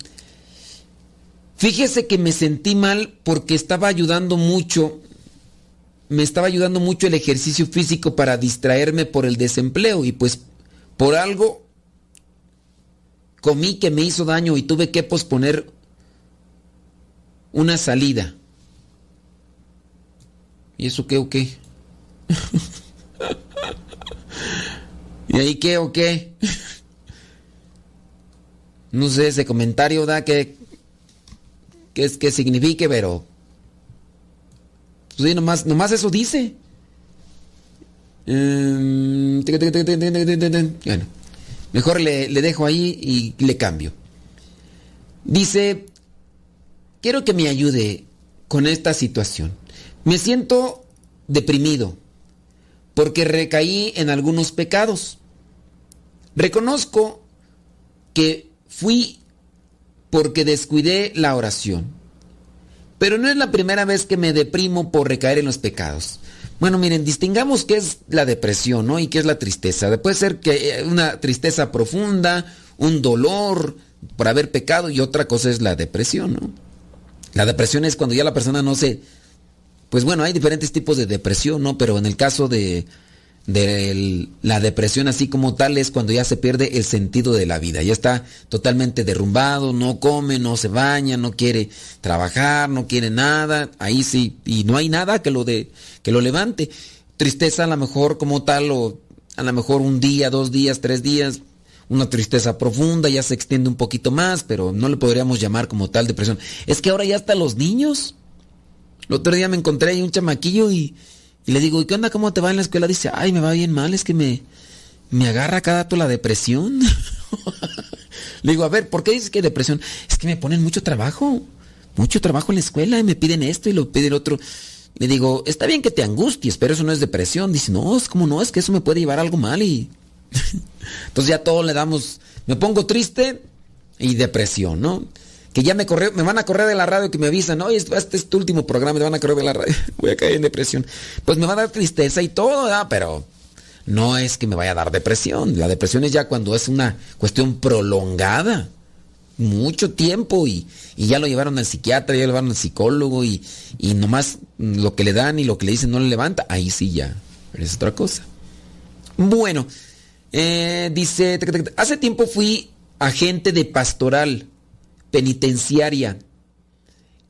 fíjese 1.61 2.07
que 2.07 2.17
me 2.17 2.33
sentí 2.33 2.75
mal 2.75 3.13
porque 3.23 3.55
estaba 3.55 3.87
ayudando 3.87 4.39
mucho, 4.39 4.99
me 6.09 6.23
estaba 6.23 6.47
ayudando 6.47 6.81
mucho 6.81 7.07
el 7.07 7.13
ejercicio 7.13 7.67
físico 7.67 8.17
para 8.17 8.39
distraerme 8.39 9.05
por 9.05 9.27
el 9.27 9.37
desempleo 9.37 10.07
y 10.07 10.13
pues 10.13 10.41
por 10.97 11.17
algo 11.17 11.67
comí 13.43 13.75
que 13.75 13.91
me 13.91 14.01
hizo 14.01 14.25
daño 14.25 14.57
y 14.57 14.63
tuve 14.63 14.91
que 14.91 15.03
posponer 15.03 15.71
una 17.53 17.77
salida. 17.77 18.35
¿Y 20.79 20.87
eso 20.87 21.07
qué 21.07 21.19
o 21.19 21.29
qué? 21.29 21.59
¿Y 25.29 25.37
ahí 25.37 25.57
qué 25.57 25.77
o 25.77 25.93
qué? 25.93 26.33
no 28.93 29.11
sé, 29.11 29.29
ese 29.29 29.45
comentario 29.45 30.07
da 30.07 30.25
que, 30.25 30.59
que, 31.95 32.11
que 32.19 32.31
signifique, 32.31 32.89
pero... 32.89 33.25
Pues 35.17 35.29
sí, 35.29 35.35
nomás, 35.35 35.67
nomás 35.67 35.93
eso 35.93 36.09
dice. 36.11 36.55
bueno, 40.85 41.05
mejor 41.73 42.01
le, 42.01 42.29
le 42.29 42.43
dejo 42.43 42.65
ahí 42.67 42.99
y 43.39 43.45
le 43.45 43.57
cambio. 43.57 43.93
Dice, 45.25 45.87
quiero 47.03 47.25
que 47.25 47.35
me 47.35 47.49
ayude 47.49 48.05
con 48.49 48.67
esta 48.67 48.95
situación. 48.95 49.53
Me 50.05 50.19
siento 50.19 50.85
deprimido 51.29 51.97
porque 52.95 53.25
recaí 53.25 53.93
en 53.97 54.11
algunos 54.11 54.53
pecados. 54.53 55.19
Reconozco 56.35 57.23
que 58.15 58.51
fui 58.69 59.20
porque 60.11 60.45
descuidé 60.45 61.13
la 61.15 61.35
oración. 61.37 61.87
Pero 62.99 63.17
no 63.17 63.29
es 63.29 63.37
la 63.37 63.51
primera 63.51 63.85
vez 63.85 64.05
que 64.05 64.17
me 64.17 64.33
deprimo 64.33 64.93
por 64.93 65.09
recaer 65.09 65.39
en 65.39 65.47
los 65.47 65.59
pecados. 65.59 66.21
Bueno, 66.59 66.77
miren, 66.77 67.05
distingamos 67.05 67.65
qué 67.65 67.79
es 67.79 68.01
la 68.09 68.27
depresión, 68.27 68.87
¿no? 68.87 68.99
Y 68.99 69.07
qué 69.07 69.19
es 69.19 69.25
la 69.25 69.39
tristeza. 69.39 69.97
Puede 70.03 70.17
ser 70.17 70.41
que 70.41 70.85
una 70.87 71.19
tristeza 71.19 71.73
profunda, 71.73 72.45
un 72.77 73.01
dolor 73.01 73.77
por 74.17 74.29
haber 74.29 74.51
pecado 74.51 74.91
y 74.91 75.01
otra 75.01 75.27
cosa 75.27 75.49
es 75.49 75.63
la 75.63 75.77
depresión, 75.77 76.35
¿no? 76.35 76.51
La 77.33 77.47
depresión 77.47 77.85
es 77.85 77.97
cuando 77.97 78.15
ya 78.15 78.25
la 78.25 78.35
persona 78.35 78.63
no 78.63 78.75
se... 78.75 79.01
Pues 79.89 80.05
bueno, 80.05 80.23
hay 80.23 80.33
diferentes 80.33 80.73
tipos 80.73 80.97
de 80.97 81.07
depresión, 81.07 81.63
¿no? 81.63 81.79
Pero 81.79 81.97
en 81.97 82.07
el 82.07 82.17
caso 82.17 82.49
de, 82.49 82.85
de 83.53 84.29
la 84.43 84.61
depresión 84.61 85.09
así 85.09 85.29
como 85.29 85.55
tal 85.55 85.79
es 85.79 85.91
cuando 85.91 86.13
ya 86.13 86.25
se 86.25 86.37
pierde 86.37 86.77
el 86.77 86.85
sentido 86.85 87.33
de 87.33 87.47
la 87.47 87.59
vida. 87.59 87.83
Ya 87.83 87.93
está 87.93 88.25
totalmente 88.49 89.05
derrumbado, 89.05 89.73
no 89.73 90.01
come, 90.01 90.39
no 90.39 90.57
se 90.57 90.69
baña, 90.69 91.17
no 91.17 91.33
quiere 91.33 91.71
trabajar, 92.01 92.69
no 92.69 92.87
quiere 92.87 93.11
nada. 93.11 93.71
Ahí 93.79 94.03
sí, 94.03 94.37
y 94.45 94.65
no 94.65 94.77
hay 94.77 94.89
nada 94.89 95.23
que 95.23 95.31
lo, 95.31 95.45
de, 95.45 95.71
que 96.03 96.13
lo 96.13 96.21
levante. 96.21 96.71
Tristeza 97.17 97.65
a 97.65 97.67
lo 97.67 97.77
mejor 97.77 98.19
como 98.19 98.43
tal, 98.43 98.71
o 98.71 98.99
a 99.37 99.43
lo 99.43 99.53
mejor 99.53 99.81
un 99.81 100.01
día, 100.01 100.31
dos 100.31 100.51
días, 100.51 100.81
tres 100.81 101.03
días, 101.03 101.41
una 101.89 102.09
tristeza 102.09 102.59
profunda, 102.59 103.09
ya 103.09 103.23
se 103.23 103.35
extiende 103.35 103.69
un 103.69 103.77
poquito 103.77 104.11
más, 104.11 104.45
pero 104.45 104.73
no 104.73 104.89
le 104.89 104.97
podríamos 104.97 105.41
llamar 105.41 105.69
como 105.69 105.91
tal 105.91 106.07
depresión. 106.07 106.39
Es 106.67 106.81
que 106.81 106.91
ahora 106.91 107.05
ya 107.05 107.17
hasta 107.17 107.35
los 107.35 107.57
niños. 107.57 108.15
El 109.09 109.17
otro 109.17 109.35
día 109.35 109.49
me 109.49 109.57
encontré 109.57 109.91
ahí 109.91 110.03
un 110.03 110.11
chamaquillo 110.11 110.71
y, 110.71 110.95
y 111.51 111.53
le 111.53 111.59
digo, 111.59 111.83
¿y 111.83 111.85
qué 111.85 111.95
onda? 111.95 112.11
¿Cómo 112.11 112.33
te 112.33 112.41
va 112.41 112.51
en 112.51 112.57
la 112.57 112.63
escuela? 112.63 112.87
Dice, 112.87 113.11
ay, 113.13 113.33
me 113.33 113.41
va 113.41 113.51
bien 113.51 113.73
mal, 113.73 113.93
es 113.93 114.05
que 114.05 114.15
me, 114.15 114.41
me 115.11 115.27
agarra 115.27 115.61
cada 115.61 115.83
rato 115.83 115.97
la 115.97 116.07
depresión. 116.07 116.79
le 118.43 118.53
digo, 118.53 118.63
a 118.63 118.69
ver, 118.69 118.89
¿por 118.89 119.03
qué 119.03 119.11
dices 119.11 119.31
que 119.31 119.43
depresión? 119.43 119.81
Es 120.09 120.17
que 120.17 120.29
me 120.29 120.37
ponen 120.37 120.63
mucho 120.63 120.85
trabajo, 120.85 121.43
mucho 121.97 122.21
trabajo 122.21 122.53
en 122.53 122.55
la 122.55 122.61
escuela 122.61 123.01
y 123.01 123.03
me 123.03 123.17
piden 123.17 123.43
esto 123.43 123.69
y 123.69 123.73
lo 123.73 123.91
piden 123.91 124.13
otro. 124.13 124.39
Le 124.95 125.09
digo, 125.09 125.43
está 125.45 125.67
bien 125.67 125.83
que 125.83 125.91
te 125.91 126.05
angusties, 126.05 126.57
pero 126.57 126.75
eso 126.75 126.85
no 126.85 126.93
es 126.93 127.01
depresión. 127.01 127.53
Dice, 127.53 127.73
no, 127.73 127.97
es 127.97 128.09
como 128.09 128.29
no, 128.29 128.41
es 128.41 128.53
que 128.53 128.61
eso 128.61 128.71
me 128.71 128.81
puede 128.81 129.01
llevar 129.01 129.19
algo 129.19 129.37
mal 129.37 129.61
y 129.61 129.91
entonces 131.09 131.31
ya 131.31 131.43
todos 131.43 131.67
le 131.67 131.73
damos, 131.73 132.21
me 132.47 132.55
pongo 132.55 132.87
triste 132.87 133.43
y 133.99 134.15
depresión, 134.15 134.81
¿no? 134.81 135.03
Que 135.53 135.63
ya 135.63 135.75
me 135.75 135.85
corre, 135.85 136.13
me 136.13 136.23
van 136.23 136.39
a 136.39 136.45
correr 136.45 136.69
de 136.69 136.75
la 136.75 136.87
radio 136.87 137.11
que 137.11 137.19
me 137.19 137.27
avisan, 137.27 137.61
oye, 137.63 137.77
este 137.77 138.17
es 138.17 138.29
tu 138.29 138.39
último 138.39 138.67
programa, 138.67 138.99
me 138.99 139.05
van 139.05 139.15
a 139.15 139.21
correr 139.21 139.37
de 139.37 139.43
la 139.43 139.53
radio, 139.53 139.75
voy 139.99 140.11
a 140.11 140.17
caer 140.17 140.35
en 140.35 140.43
depresión. 140.43 140.87
Pues 141.25 141.39
me 141.39 141.47
va 141.47 141.55
a 141.55 141.57
dar 141.57 141.71
tristeza 141.71 142.23
y 142.23 142.29
todo. 142.29 142.71
Pero 142.89 143.25
no 143.87 144.17
es 144.17 144.39
que 144.39 144.47
me 144.47 144.57
vaya 144.57 144.73
a 144.73 144.75
dar 144.75 144.91
depresión. 144.91 145.59
La 145.59 145.67
depresión 145.67 146.05
es 146.05 146.13
ya 146.13 146.29
cuando 146.29 146.55
es 146.55 146.69
una 146.69 146.97
cuestión 147.19 147.57
prolongada, 147.57 148.69
mucho 149.39 149.93
tiempo 149.93 150.47
y, 150.47 150.67
y 150.97 151.07
ya 151.07 151.19
lo 151.19 151.27
llevaron 151.27 151.59
al 151.59 151.67
psiquiatra, 151.67 152.15
ya 152.15 152.23
lo 152.23 152.29
llevaron 152.29 152.51
al 152.51 152.57
psicólogo 152.57 153.25
y, 153.25 153.43
y 153.79 153.95
nomás 153.95 154.39
lo 154.59 154.95
que 154.95 155.03
le 155.03 155.13
dan 155.13 155.39
y 155.39 155.45
lo 155.45 155.59
que 155.59 155.67
le 155.67 155.73
dicen 155.73 155.91
no 155.91 155.99
le 155.99 156.09
levanta, 156.09 156.47
ahí 156.49 156.71
sí 156.71 156.93
ya, 156.93 157.17
es 157.55 157.75
otra 157.75 157.93
cosa. 157.95 158.23
Bueno, 159.17 159.67
eh, 160.33 160.91
dice, 160.93 161.39
hace 161.77 161.97
tiempo 161.97 162.27
fui 162.27 162.71
agente 162.99 163.53
de 163.53 163.65
pastoral 163.65 164.47
penitenciaria 165.11 166.19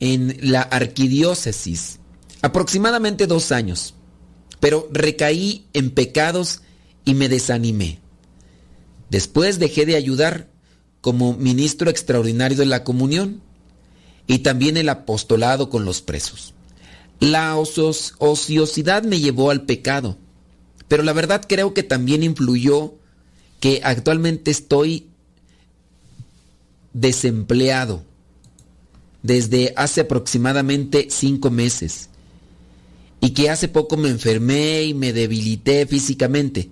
en 0.00 0.36
la 0.40 0.62
arquidiócesis, 0.62 1.98
aproximadamente 2.42 3.26
dos 3.26 3.52
años, 3.52 3.94
pero 4.60 4.88
recaí 4.92 5.66
en 5.72 5.90
pecados 5.90 6.62
y 7.04 7.14
me 7.14 7.28
desanimé. 7.28 7.98
Después 9.10 9.58
dejé 9.58 9.86
de 9.86 9.96
ayudar 9.96 10.48
como 11.00 11.34
ministro 11.34 11.90
extraordinario 11.90 12.58
de 12.58 12.66
la 12.66 12.84
comunión 12.84 13.42
y 14.26 14.38
también 14.40 14.76
el 14.76 14.88
apostolado 14.88 15.70
con 15.70 15.84
los 15.84 16.02
presos. 16.02 16.54
La 17.18 17.56
ociosidad 17.56 19.02
me 19.02 19.20
llevó 19.20 19.50
al 19.50 19.62
pecado 19.62 20.16
pero 20.90 21.04
la 21.04 21.12
verdad 21.12 21.46
creo 21.48 21.72
que 21.72 21.84
también 21.84 22.24
influyó 22.24 22.96
que 23.60 23.80
actualmente 23.84 24.50
estoy 24.50 25.06
desempleado 26.92 28.04
desde 29.22 29.72
hace 29.76 30.02
aproximadamente 30.02 31.08
cinco 31.10 31.50
meses 31.50 32.08
y 33.20 33.30
que 33.30 33.50
hace 33.50 33.68
poco 33.68 33.96
me 33.96 34.08
enfermé 34.08 34.84
y 34.84 34.94
me 34.94 35.12
debilité 35.12 35.86
físicamente, 35.86 36.70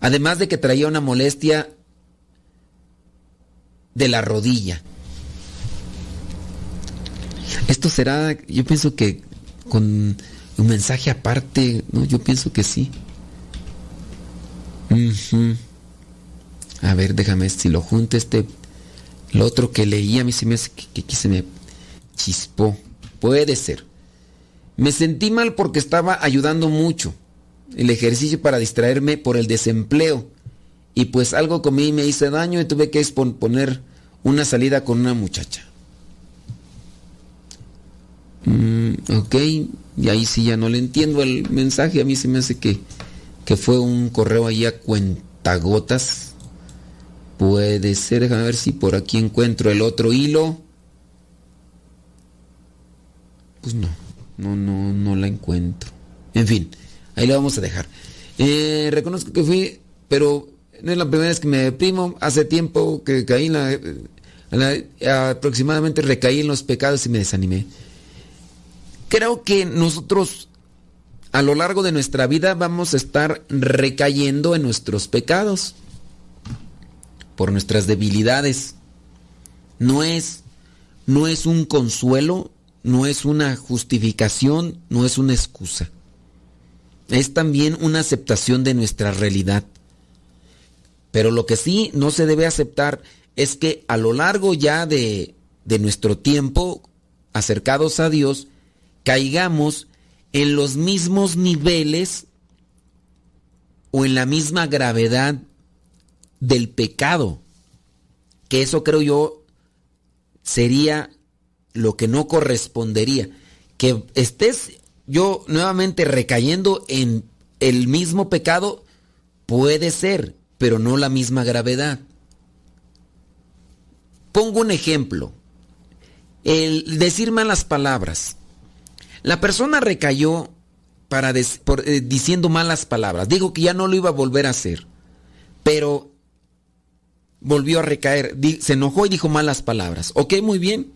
además 0.00 0.38
de 0.38 0.48
que 0.48 0.56
traía 0.56 0.88
una 0.88 1.00
molestia 1.00 1.68
de 3.94 4.08
la 4.08 4.22
rodilla. 4.22 4.82
Esto 7.68 7.88
será, 7.88 8.36
yo 8.48 8.64
pienso 8.64 8.94
que 8.94 9.22
con 9.68 10.16
un 10.56 10.66
mensaje 10.66 11.10
aparte, 11.10 11.84
¿no? 11.92 12.04
Yo 12.04 12.18
pienso 12.18 12.52
que 12.52 12.64
sí. 12.64 12.90
A 16.82 16.94
ver, 16.94 17.14
déjame 17.14 17.48
si 17.48 17.68
lo 17.68 17.80
junto 17.80 18.16
este. 18.16 18.46
Lo 19.32 19.44
otro 19.44 19.70
que 19.70 19.86
leí 19.86 20.18
a 20.18 20.24
mí 20.24 20.32
se 20.32 20.46
me 20.46 20.54
hace 20.54 20.70
que, 20.70 21.00
aquí 21.00 21.14
se 21.14 21.28
me 21.28 21.44
chispó. 22.16 22.76
Puede 23.20 23.54
ser. 23.56 23.84
Me 24.76 24.92
sentí 24.92 25.30
mal 25.30 25.54
porque 25.54 25.78
estaba 25.78 26.18
ayudando 26.22 26.68
mucho. 26.68 27.14
El 27.76 27.90
ejercicio 27.90 28.40
para 28.40 28.58
distraerme 28.58 29.16
por 29.16 29.36
el 29.36 29.46
desempleo. 29.46 30.26
y 30.94 31.06
pues 31.06 31.34
algo 31.34 31.62
comí 31.62 31.92
me 31.92 32.04
hice 32.04 32.30
daño 32.30 32.60
y 32.60 32.64
tuve 32.64 32.90
que 32.90 33.02
poner 33.38 33.80
una 34.24 34.44
salida 34.44 34.84
con 34.84 35.00
una 35.00 35.14
muchacha. 35.14 35.64
Mm, 38.44 38.94
ok, 39.16 39.34
y 39.96 40.08
ahí 40.08 40.24
sí 40.26 40.44
ya 40.44 40.56
no 40.56 40.68
le 40.68 40.78
entiendo 40.78 41.22
el 41.22 41.48
mensaje. 41.50 42.00
A 42.00 42.04
mí 42.04 42.16
se 42.16 42.28
me 42.28 42.38
hace 42.38 42.58
que, 42.58 42.80
que 43.44 43.56
fue 43.56 43.78
un 43.78 44.08
correo 44.10 44.46
ahí 44.46 44.66
a 44.66 44.78
cuentagotas. 44.78 46.29
Puede 47.40 47.94
ser, 47.94 48.20
déjame 48.20 48.42
ver 48.42 48.54
si 48.54 48.70
por 48.72 48.94
aquí 48.94 49.16
encuentro 49.16 49.70
el 49.70 49.80
otro 49.80 50.12
hilo. 50.12 50.58
Pues 53.62 53.74
no, 53.74 53.88
no, 54.36 54.54
no, 54.54 54.92
no 54.92 55.16
la 55.16 55.26
encuentro. 55.26 55.90
En 56.34 56.46
fin, 56.46 56.68
ahí 57.14 57.26
la 57.26 57.36
vamos 57.36 57.56
a 57.56 57.62
dejar. 57.62 57.86
Eh, 58.36 58.90
reconozco 58.92 59.32
que 59.32 59.42
fui, 59.42 59.80
pero 60.06 60.50
no 60.82 60.92
es 60.92 60.98
la 60.98 61.08
primera 61.08 61.30
vez 61.30 61.40
que 61.40 61.48
me 61.48 61.56
deprimo. 61.56 62.14
Hace 62.20 62.44
tiempo 62.44 63.02
que 63.04 63.24
caí 63.24 63.46
en 63.46 63.54
la, 64.50 65.30
aproximadamente 65.30 66.02
recaí 66.02 66.40
en 66.40 66.46
los 66.46 66.62
pecados 66.62 67.06
y 67.06 67.08
me 67.08 67.20
desanimé. 67.20 67.64
Creo 69.08 69.44
que 69.44 69.64
nosotros 69.64 70.50
a 71.32 71.40
lo 71.40 71.54
largo 71.54 71.82
de 71.82 71.92
nuestra 71.92 72.26
vida 72.26 72.52
vamos 72.52 72.92
a 72.92 72.98
estar 72.98 73.40
recayendo 73.48 74.54
en 74.54 74.60
nuestros 74.60 75.08
pecados 75.08 75.74
por 77.40 77.52
nuestras 77.52 77.86
debilidades. 77.86 78.74
No 79.78 80.02
es 80.02 80.42
no 81.06 81.26
es 81.26 81.46
un 81.46 81.64
consuelo, 81.64 82.50
no 82.82 83.06
es 83.06 83.24
una 83.24 83.56
justificación, 83.56 84.76
no 84.90 85.06
es 85.06 85.16
una 85.16 85.32
excusa. 85.32 85.88
Es 87.08 87.32
también 87.32 87.78
una 87.80 88.00
aceptación 88.00 88.62
de 88.62 88.74
nuestra 88.74 89.12
realidad. 89.12 89.64
Pero 91.12 91.30
lo 91.30 91.46
que 91.46 91.56
sí 91.56 91.90
no 91.94 92.10
se 92.10 92.26
debe 92.26 92.44
aceptar 92.44 93.00
es 93.36 93.56
que 93.56 93.86
a 93.88 93.96
lo 93.96 94.12
largo 94.12 94.52
ya 94.52 94.84
de, 94.84 95.34
de 95.64 95.78
nuestro 95.78 96.18
tiempo 96.18 96.82
acercados 97.32 98.00
a 98.00 98.10
Dios, 98.10 98.48
caigamos 99.02 99.86
en 100.34 100.56
los 100.56 100.76
mismos 100.76 101.36
niveles 101.36 102.26
o 103.92 104.04
en 104.04 104.14
la 104.14 104.26
misma 104.26 104.66
gravedad 104.66 105.40
del 106.40 106.68
pecado. 106.70 107.40
Que 108.48 108.62
eso 108.62 108.82
creo 108.82 109.02
yo 109.02 109.44
sería 110.42 111.10
lo 111.72 111.96
que 111.96 112.08
no 112.08 112.26
correspondería. 112.26 113.30
Que 113.76 114.04
estés 114.14 114.72
yo 115.06 115.44
nuevamente 115.48 116.04
recayendo 116.04 116.84
en 116.88 117.24
el 117.60 117.88
mismo 117.88 118.30
pecado, 118.30 118.84
puede 119.46 119.90
ser, 119.90 120.36
pero 120.58 120.78
no 120.78 120.96
la 120.96 121.08
misma 121.08 121.44
gravedad. 121.44 122.00
Pongo 124.32 124.60
un 124.60 124.70
ejemplo. 124.70 125.32
El 126.44 126.98
decir 126.98 127.32
malas 127.32 127.64
palabras. 127.64 128.36
La 129.22 129.40
persona 129.40 129.80
recayó 129.80 130.50
para 131.08 131.30
eh, 131.30 132.00
diciendo 132.02 132.48
malas 132.48 132.86
palabras. 132.86 133.28
Dijo 133.28 133.52
que 133.52 133.62
ya 133.62 133.74
no 133.74 133.88
lo 133.88 133.96
iba 133.96 134.08
a 134.08 134.12
volver 134.12 134.46
a 134.46 134.50
hacer. 134.50 134.86
Pero 135.62 136.09
volvió 137.40 137.80
a 137.80 137.82
recaer. 137.82 138.36
se 138.60 138.74
enojó 138.74 139.06
y 139.06 139.08
dijo 139.08 139.28
malas 139.28 139.62
palabras. 139.62 140.12
Ok, 140.14 140.34
muy 140.42 140.58
bien. 140.58 140.92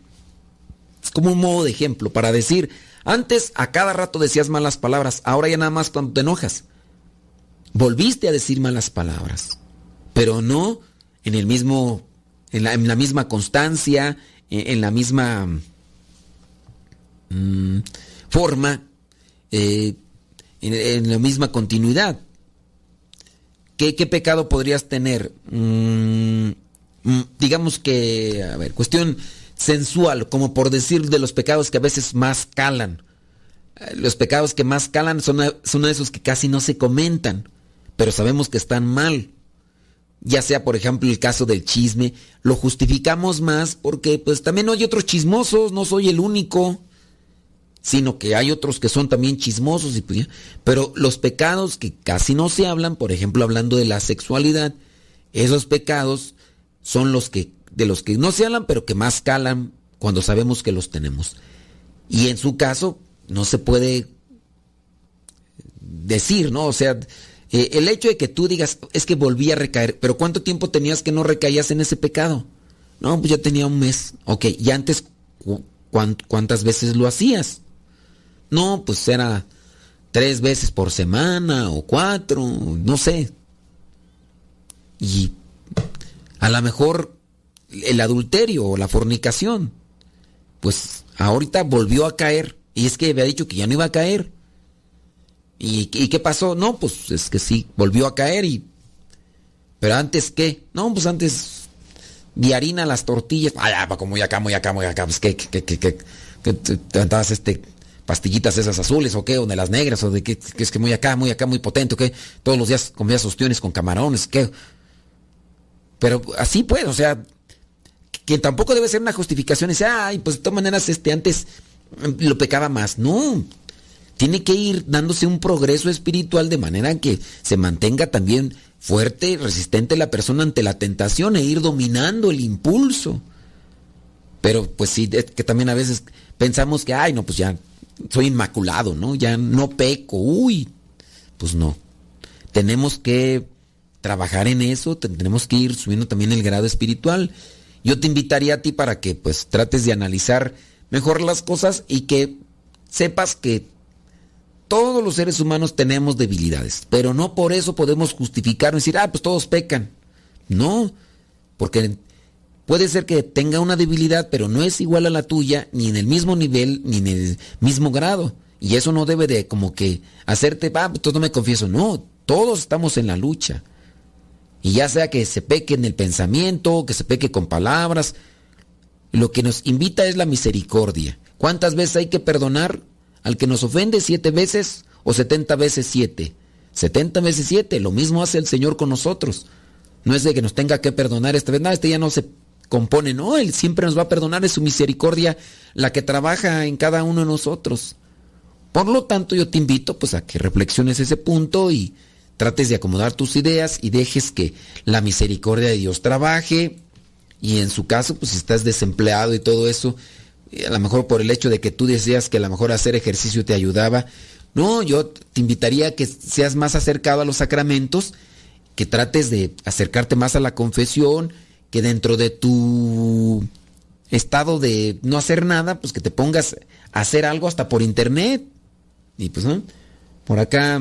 Es 1.03 1.11
como 1.11 1.33
un 1.33 1.39
modo 1.39 1.65
de 1.65 1.71
ejemplo 1.71 2.11
para 2.11 2.33
decir, 2.33 2.71
antes 3.05 3.53
a 3.55 3.71
cada 3.73 3.93
rato 3.93 4.19
decías 4.19 4.49
malas 4.49 4.79
palabras, 4.79 5.21
ahora 5.25 5.49
ya 5.49 5.57
nada 5.57 5.71
más 5.71 5.91
cuando 5.91 6.13
te 6.13 6.21
enojas 6.21 6.65
volviste 7.75 8.29
a 8.29 8.33
decir 8.33 8.61
malas 8.61 8.89
palabras, 8.89 9.59
pero 10.15 10.41
no 10.41 10.81
en 11.25 11.35
el 11.35 11.45
mismo, 11.45 12.07
en 12.53 12.65
la, 12.65 12.97
misma 12.97 13.29
constancia, 13.29 14.17
en, 14.49 14.81
la 14.81 14.91
misma 14.91 15.47
mm, 17.29 17.79
forma, 18.31 18.83
eh, 19.51 19.95
en, 20.63 21.11
la 21.11 21.19
misma 21.19 21.53
continuidad. 21.53 22.21
¿Qué, 23.77 23.93
pecado 24.07 24.49
podrías 24.49 24.85
tener? 24.85 25.33
Mm, 25.51 26.51
mm, 27.03 27.23
digamos 27.39 27.79
que, 27.79 28.43
a 28.43 28.57
ver, 28.57 28.73
cuestión 28.73 29.17
sensual, 29.57 30.29
como 30.29 30.55
por 30.55 30.71
decir 30.71 31.11
de 31.11 31.19
los 31.19 31.33
pecados 31.33 31.71
que 31.71 31.79
a 31.79 31.81
veces 31.81 32.15
más 32.15 32.49
calan. 32.55 33.03
Eh, 33.77 33.95
los 33.97 34.17
pecados 34.17 34.55
que 34.55 34.65
más 34.65 34.89
calan 34.89 35.21
son, 35.21 35.41
son 35.65 35.85
esos 35.87 36.11
que 36.11 36.23
casi 36.23 36.49
no 36.49 36.61
se 36.61 36.79
comentan 36.79 37.49
pero 37.97 38.13
sabemos 38.13 38.49
que 38.49 38.59
están 38.59 38.87
mal. 38.87 39.31
Ya 40.21 40.41
sea, 40.41 40.65
por 40.65 40.75
ejemplo, 40.75 41.11
el 41.11 41.19
caso 41.19 41.45
del 41.45 41.65
chisme, 41.65 42.15
lo 42.43 42.57
justificamos 42.57 43.41
más 43.41 43.77
porque 43.77 44.19
pues 44.19 44.43
también 44.43 44.69
hay 44.71 44.85
otros 44.85 45.05
chismosos, 45.05 45.73
no 45.73 45.85
soy 45.85 46.09
el 46.09 46.19
único, 46.19 46.81
sino 47.85 48.17
que 48.19 48.35
hay 48.35 48.51
otros 48.51 48.81
que 48.81 48.89
son 48.89 49.11
también 49.11 49.37
chismosos. 49.37 49.95
Y 49.95 50.01
pues, 50.01 50.27
pero 50.65 50.95
los 50.97 51.19
pecados 51.19 51.77
que 51.77 51.93
casi 51.93 52.35
no 52.35 52.49
se 52.49 52.67
hablan, 52.67 52.97
por 52.97 53.13
ejemplo, 53.13 53.45
hablando 53.45 53.77
de 53.77 53.85
la 53.85 54.01
sexualidad, 54.01 54.75
esos 55.35 55.67
pecados 55.67 56.35
son 56.83 57.13
los 57.13 57.29
que 57.29 57.53
de 57.71 57.85
los 57.85 58.03
que 58.03 58.17
no 58.17 58.33
se 58.33 58.47
hablan, 58.47 58.67
pero 58.67 58.87
que 58.87 58.95
más 58.95 59.21
calan 59.21 59.73
cuando 59.99 60.23
sabemos 60.23 60.63
que 60.63 60.73
los 60.73 60.89
tenemos. 60.89 61.37
Y 62.09 62.29
en 62.29 62.39
su 62.39 62.57
caso 62.57 62.99
no 63.29 63.45
se 63.45 63.59
puede 63.59 64.09
decir, 65.81 66.53
¿no? 66.53 66.65
O 66.65 66.73
sea, 66.73 66.99
eh, 67.51 67.71
el 67.73 67.89
hecho 67.89 68.09
de 68.09 68.17
que 68.17 68.29
tú 68.29 68.49
digas, 68.49 68.79
es 68.95 69.05
que 69.05 69.15
volví 69.15 69.51
a 69.51 69.57
recaer, 69.57 69.99
pero 70.01 70.17
¿cuánto 70.17 70.41
tiempo 70.41 70.71
tenías 70.71 71.03
que 71.03 71.13
no 71.13 71.23
recaías 71.23 71.71
en 71.71 71.83
ese 71.83 71.97
pecado? 71.97 72.47
No, 73.01 73.19
pues 73.19 73.31
ya 73.31 73.39
tenía 73.39 73.67
un 73.67 73.79
mes. 73.79 74.15
Ok, 74.25 74.47
¿y 74.59 74.71
antes 74.71 75.05
cuántas 76.29 76.65
veces 76.65 76.97
lo 76.97 77.07
hacías? 77.07 77.61
No, 78.55 78.85
pues 78.85 79.09
era 79.09 79.45
tres 80.13 80.41
veces 80.41 80.71
por 80.71 80.93
semana 80.93 81.71
o 81.71 81.83
cuatro, 81.83 82.47
no 82.47 82.97
sé. 82.97 83.33
Y 85.01 85.33
a 86.39 86.49
lo 86.51 86.63
mejor 86.63 87.17
el 87.69 88.01
adulterio 88.01 88.65
o 88.65 88.77
la 88.77 88.87
fornicación, 88.87 89.73
pues 90.61 91.05
ahorita 91.19 91.65
volvió 91.65 92.07
a 92.07 92.15
caer. 92.17 92.57
Y 92.75 92.87
es 92.87 92.97
que 92.97 93.11
había 93.11 93.25
dicho 93.25 93.49
que 93.49 93.57
ya 93.57 93.67
no 93.67 93.73
iba 93.73 93.87
a 93.87 93.91
caer. 93.93 94.31
¿Y, 95.59 95.87
qué 95.87 96.21
pasó? 96.21 96.55
No, 96.55 96.79
pues 96.79 97.11
es 97.11 97.31
que 97.31 97.41
sí, 97.41 97.67
volvió 97.77 98.07
a 98.07 98.15
caer 98.15 98.45
y... 98.45 98.65
Pero 99.81 99.97
antes 99.97 100.31
qué? 100.31 100.63
No, 100.75 100.95
pues 100.95 101.07
antes 101.07 101.63
de 102.37 102.55
harina 102.55 102.87
las 102.87 103.05
tortillas. 103.05 103.53
Ah, 103.57 103.71
ya, 103.71 103.89
pues, 103.89 104.23
acá, 104.23 104.39
muy 104.39 104.55
acá, 104.55 104.73
muy 104.73 104.87
acá. 104.87 105.07
Pues 105.07 105.19
qué, 105.19 105.35
qué, 105.35 105.65
qué, 105.65 105.77
qué, 105.77 105.99
te 106.53 107.33
este 107.33 107.74
pastillitas 108.07 108.59
esas 108.59 108.79
azules 108.79 109.15
o 109.15 109.25
qué, 109.25 109.39
o 109.39 109.47
de 109.47 109.57
las 109.57 109.71
negras, 109.71 110.03
o 110.03 110.11
de 110.11 110.23
que, 110.23 110.39
es 110.59 110.71
que 110.71 110.79
muy 110.79 110.93
acá, 110.93 111.17
muy 111.17 111.31
acá, 111.31 111.47
muy 111.47 111.59
potente, 111.59 111.95
o 111.95 111.97
qué. 111.97 112.13
Todos 112.43 112.59
los 112.59 112.69
días 112.69 112.93
comías 112.95 113.25
ostiones 113.25 113.61
con 113.61 113.73
camarones, 113.73 114.27
qué. 114.27 114.51
Pero 115.99 116.21
así 116.39 116.65
pues, 116.65 116.85
o 116.85 116.93
sea, 116.93 117.23
que 118.25 118.39
tampoco 118.39 118.75
debe 118.75 118.89
ser 118.89 119.01
una 119.01 119.13
justificación. 119.13 119.71
Dice, 119.71 119.87
ay, 119.87 120.19
pues 120.19 120.37
de 120.37 120.43
todas 120.43 120.55
maneras, 120.55 120.89
este 120.89 121.13
antes 121.13 121.47
lo 122.19 122.39
pecaba 122.39 122.69
más. 122.69 122.99
No, 122.99 123.45
tiene 124.17 124.43
que 124.43 124.55
ir 124.55 124.85
dándose 124.87 125.27
un 125.27 125.41
progreso 125.41 125.91
espiritual 125.91 126.49
de 126.49 126.59
manera 126.59 126.95
que 126.97 127.19
se 127.43 127.57
mantenga 127.57 128.09
también 128.09 128.55
fuerte 128.79 129.39
resistente 129.41 129.97
la 129.97 130.11
persona 130.11 130.43
ante 130.43 130.63
la 130.63 130.79
tentación 130.79 131.37
e 131.37 131.43
ir 131.43 131.61
dominando 131.61 132.31
el 132.31 132.41
impulso. 132.41 133.23
Pero 134.41 134.71
pues 134.71 134.91
sí, 134.91 135.09
que 135.09 135.45
también 135.45 135.71
a 135.71 135.75
veces 135.75 136.05
pensamos 136.37 136.85
que, 136.85 136.93
ay, 136.93 137.15
no, 137.15 137.23
pues 137.23 137.39
ya 137.39 137.57
soy 138.11 138.27
inmaculado, 138.27 138.95
¿no? 138.95 139.15
Ya 139.15 139.37
no 139.37 139.71
peco, 139.71 140.17
uy. 140.17 140.69
Pues 141.39 141.55
no. 141.55 141.77
Tenemos 142.53 142.99
que 142.99 143.47
trabajar 144.01 144.49
en 144.49 144.63
eso, 144.63 144.97
tenemos 144.97 145.47
que 145.47 145.57
ir 145.57 145.75
subiendo 145.75 146.07
también 146.07 146.33
el 146.33 146.43
grado 146.43 146.67
espiritual. 146.67 147.33
Yo 147.83 147.99
te 148.01 148.07
invitaría 148.07 148.55
a 148.55 148.63
ti 148.63 148.73
para 148.73 149.01
que 149.01 149.15
pues 149.15 149.47
trates 149.47 149.85
de 149.85 149.93
analizar 149.93 150.55
mejor 150.91 151.21
las 151.21 151.43
cosas 151.43 151.85
y 151.89 152.03
que 152.03 152.37
sepas 152.89 153.35
que 153.35 153.67
todos 154.69 155.03
los 155.03 155.17
seres 155.17 155.41
humanos 155.41 155.77
tenemos 155.77 156.17
debilidades, 156.17 156.87
pero 156.89 157.15
no 157.15 157.35
por 157.35 157.53
eso 157.53 157.75
podemos 157.75 158.13
justificar 158.13 158.75
y 158.75 158.77
decir, 158.77 158.99
ah, 158.99 159.11
pues 159.11 159.23
todos 159.23 159.47
pecan. 159.47 159.91
No, 160.49 160.93
porque 161.57 161.97
puede 162.67 162.89
ser 162.89 163.07
que 163.07 163.23
tenga 163.23 163.61
una 163.61 163.77
debilidad, 163.77 164.29
pero 164.31 164.49
no 164.49 164.63
es 164.63 164.81
igual 164.81 165.07
a 165.07 165.11
la 165.11 165.23
tuya, 165.23 165.69
ni 165.73 165.89
en 165.89 165.97
el 165.97 166.07
mismo 166.07 166.37
nivel, 166.37 166.83
ni 166.85 166.99
en 166.99 167.07
el 167.07 167.39
mismo 167.61 167.91
grado. 167.91 168.35
Y 168.61 168.77
eso 168.77 168.93
no 168.93 169.05
debe 169.05 169.27
de 169.27 169.47
como 169.47 169.75
que 169.75 170.01
hacerte, 170.27 170.73
ah, 170.75 170.93
pues 170.93 171.15
no 171.15 171.21
me 171.21 171.31
confieso. 171.31 171.69
No, 171.69 172.07
todos 172.27 172.61
estamos 172.61 172.97
en 172.97 173.07
la 173.07 173.17
lucha. 173.17 173.63
Y 174.63 174.73
ya 174.73 174.89
sea 174.89 175.11
que 175.11 175.27
se 175.27 175.43
peque 175.43 175.75
en 175.75 175.85
el 175.85 175.95
pensamiento, 175.95 176.87
que 176.87 176.95
se 176.95 177.05
peque 177.05 177.31
con 177.31 177.47
palabras, 177.47 178.15
lo 179.13 179.31
que 179.31 179.43
nos 179.43 179.61
invita 179.65 180.07
es 180.07 180.17
la 180.17 180.25
misericordia. 180.25 181.19
¿Cuántas 181.37 181.75
veces 181.75 181.97
hay 181.97 182.07
que 182.07 182.21
perdonar? 182.21 182.81
Al 183.23 183.37
que 183.37 183.47
nos 183.47 183.63
ofende 183.63 184.01
siete 184.01 184.31
veces 184.31 184.87
o 185.03 185.13
setenta 185.13 185.57
veces 185.57 185.87
siete. 185.87 186.35
Setenta 186.73 187.21
veces 187.21 187.47
siete, 187.47 187.79
lo 187.81 187.93
mismo 187.93 188.23
hace 188.23 188.39
el 188.39 188.47
Señor 188.47 188.77
con 188.77 188.89
nosotros. 188.89 189.47
No 190.05 190.15
es 190.15 190.25
de 190.25 190.35
que 190.35 190.43
nos 190.43 190.55
tenga 190.55 190.81
que 190.81 190.93
perdonar 190.93 191.37
esta 191.37 191.53
vez, 191.53 191.61
no, 191.61 191.71
este 191.71 191.89
ya 191.89 191.99
no 191.99 192.11
se 192.11 192.27
compone, 192.69 193.15
no, 193.15 193.37
Él 193.37 193.53
siempre 193.53 193.87
nos 193.87 193.97
va 193.97 194.03
a 194.03 194.09
perdonar, 194.09 194.45
es 194.45 194.53
su 194.53 194.61
misericordia 194.61 195.37
la 195.75 195.93
que 195.93 196.03
trabaja 196.03 196.67
en 196.67 196.77
cada 196.77 197.03
uno 197.03 197.21
de 197.21 197.27
nosotros. 197.27 197.97
Por 198.73 198.89
lo 198.89 199.05
tanto, 199.05 199.37
yo 199.37 199.49
te 199.49 199.59
invito 199.59 199.99
pues 199.99 200.15
a 200.15 200.27
que 200.27 200.39
reflexiones 200.39 200.99
ese 200.99 201.17
punto 201.17 201.71
y 201.71 201.95
trates 202.37 202.69
de 202.69 202.75
acomodar 202.75 203.13
tus 203.13 203.37
ideas 203.37 203.79
y 203.81 203.91
dejes 203.91 204.33
que 204.33 204.55
la 204.85 205.01
misericordia 205.01 205.69
de 205.69 205.77
Dios 205.77 206.03
trabaje. 206.03 206.79
Y 207.41 207.59
en 207.59 207.71
su 207.71 207.87
caso, 207.87 208.17
pues 208.17 208.33
si 208.33 208.37
estás 208.37 208.65
desempleado 208.65 209.35
y 209.35 209.39
todo 209.39 209.69
eso, 209.69 209.97
a 210.67 210.71
lo 210.71 210.81
mejor 210.81 211.07
por 211.07 211.21
el 211.21 211.31
hecho 211.31 211.51
de 211.51 211.61
que 211.61 211.71
tú 211.71 211.87
decías 211.87 212.29
que 212.29 212.39
a 212.39 212.41
lo 212.41 212.51
mejor 212.51 212.73
hacer 212.73 212.97
ejercicio 212.97 213.45
te 213.45 213.55
ayudaba, 213.55 214.07
no, 214.55 214.83
yo 214.83 215.07
te 215.07 215.41
invitaría 215.41 215.89
a 215.89 215.91
que 215.93 216.07
seas 216.07 216.55
más 216.55 216.75
acercado 216.75 217.21
a 217.21 217.25
los 217.25 217.37
sacramentos, 217.39 218.15
que 218.75 218.87
trates 218.87 219.31
de 219.31 219.55
acercarte 219.65 220.17
más 220.17 220.37
a 220.37 220.41
la 220.41 220.55
confesión, 220.55 221.33
que 221.75 221.83
dentro 221.83 222.17
de 222.17 222.31
tu 222.31 223.45
estado 224.09 224.61
de 224.61 225.01
no 225.03 225.19
hacer 225.19 225.45
nada, 225.45 225.81
pues 225.81 225.93
que 225.93 225.99
te 225.99 226.13
pongas 226.13 226.55
a 226.93 227.01
hacer 227.01 227.27
algo 227.27 227.49
hasta 227.49 227.69
por 227.69 227.83
internet. 227.83 228.45
Y 229.19 229.31
pues, 229.31 229.45
¿no? 229.45 229.61
Por 230.25 230.39
acá 230.39 230.81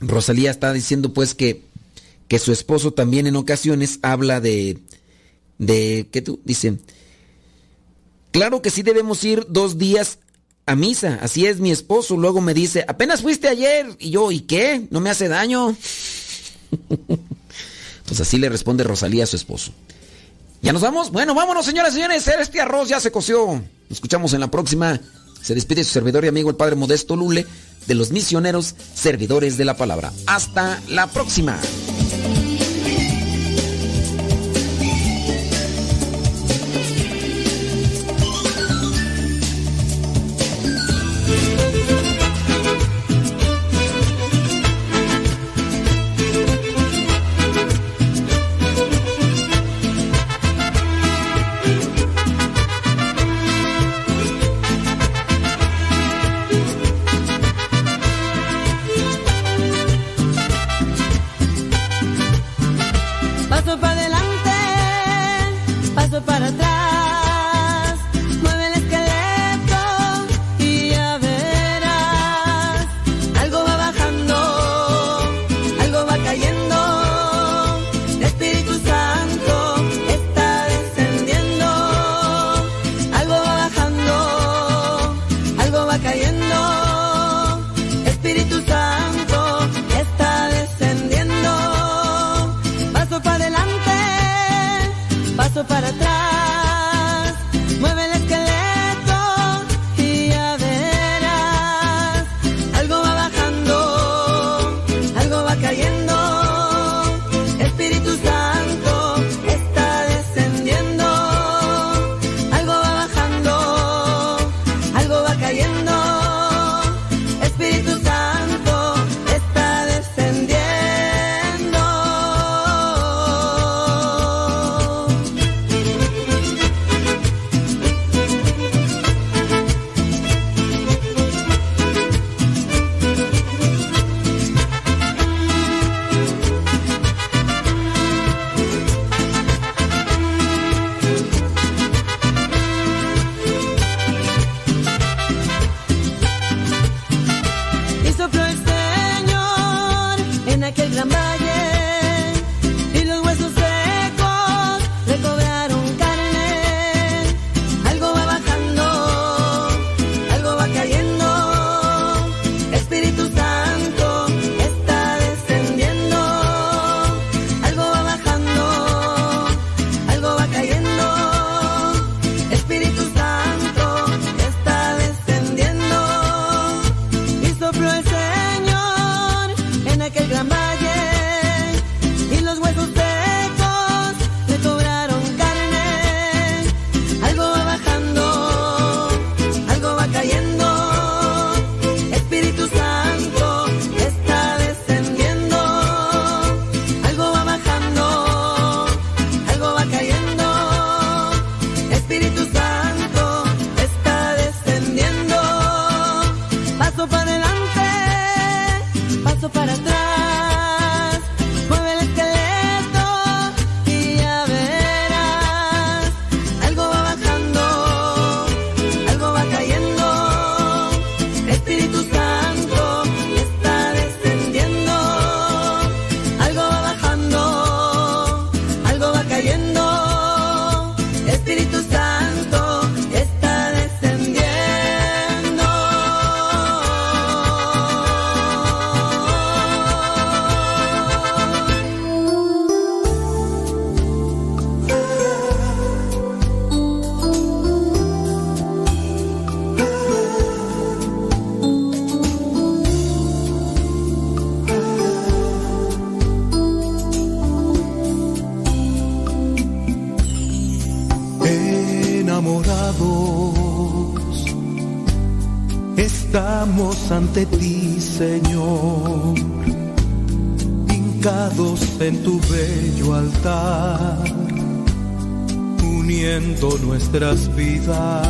Rosalía 0.00 0.50
está 0.50 0.74
diciendo 0.74 1.14
pues 1.14 1.34
que, 1.34 1.62
que 2.28 2.38
su 2.38 2.52
esposo 2.52 2.92
también 2.92 3.26
en 3.26 3.36
ocasiones 3.36 3.98
habla 4.02 4.42
de, 4.42 4.78
de, 5.56 6.06
¿qué 6.12 6.20
tú? 6.20 6.38
Dice, 6.44 6.76
claro 8.30 8.60
que 8.60 8.68
sí 8.68 8.82
debemos 8.82 9.24
ir 9.24 9.46
dos 9.48 9.78
días 9.78 10.18
a 10.66 10.76
misa, 10.76 11.18
así 11.22 11.46
es 11.46 11.60
mi 11.60 11.70
esposo, 11.70 12.18
luego 12.18 12.42
me 12.42 12.52
dice, 12.52 12.84
apenas 12.86 13.22
fuiste 13.22 13.48
ayer, 13.48 13.86
y 13.98 14.10
yo, 14.10 14.30
¿y 14.30 14.40
qué? 14.40 14.86
¿No 14.90 15.00
me 15.00 15.08
hace 15.08 15.28
daño? 15.28 15.74
pues 18.06 18.20
así 18.20 18.36
le 18.36 18.50
responde 18.50 18.84
Rosalía 18.84 19.24
a 19.24 19.26
su 19.26 19.36
esposo. 19.36 19.72
¿Ya 20.64 20.72
nos 20.72 20.80
vamos? 20.80 21.12
Bueno, 21.12 21.34
vámonos, 21.34 21.66
señoras 21.66 21.92
y 21.92 21.96
señores. 21.96 22.26
Este 22.26 22.58
arroz 22.58 22.88
ya 22.88 22.98
se 22.98 23.12
coció. 23.12 23.48
Nos 23.48 23.62
escuchamos 23.90 24.32
en 24.32 24.40
la 24.40 24.50
próxima. 24.50 24.98
Se 25.42 25.54
despide 25.54 25.84
su 25.84 25.90
servidor 25.90 26.24
y 26.24 26.28
amigo, 26.28 26.48
el 26.48 26.56
Padre 26.56 26.74
Modesto 26.74 27.16
Lule, 27.16 27.46
de 27.86 27.94
los 27.94 28.12
misioneros 28.12 28.74
servidores 28.94 29.58
de 29.58 29.66
la 29.66 29.76
palabra. 29.76 30.10
Hasta 30.26 30.80
la 30.88 31.06
próxima. 31.06 31.60
Nuestras 277.20 277.54
vidas 277.54 278.23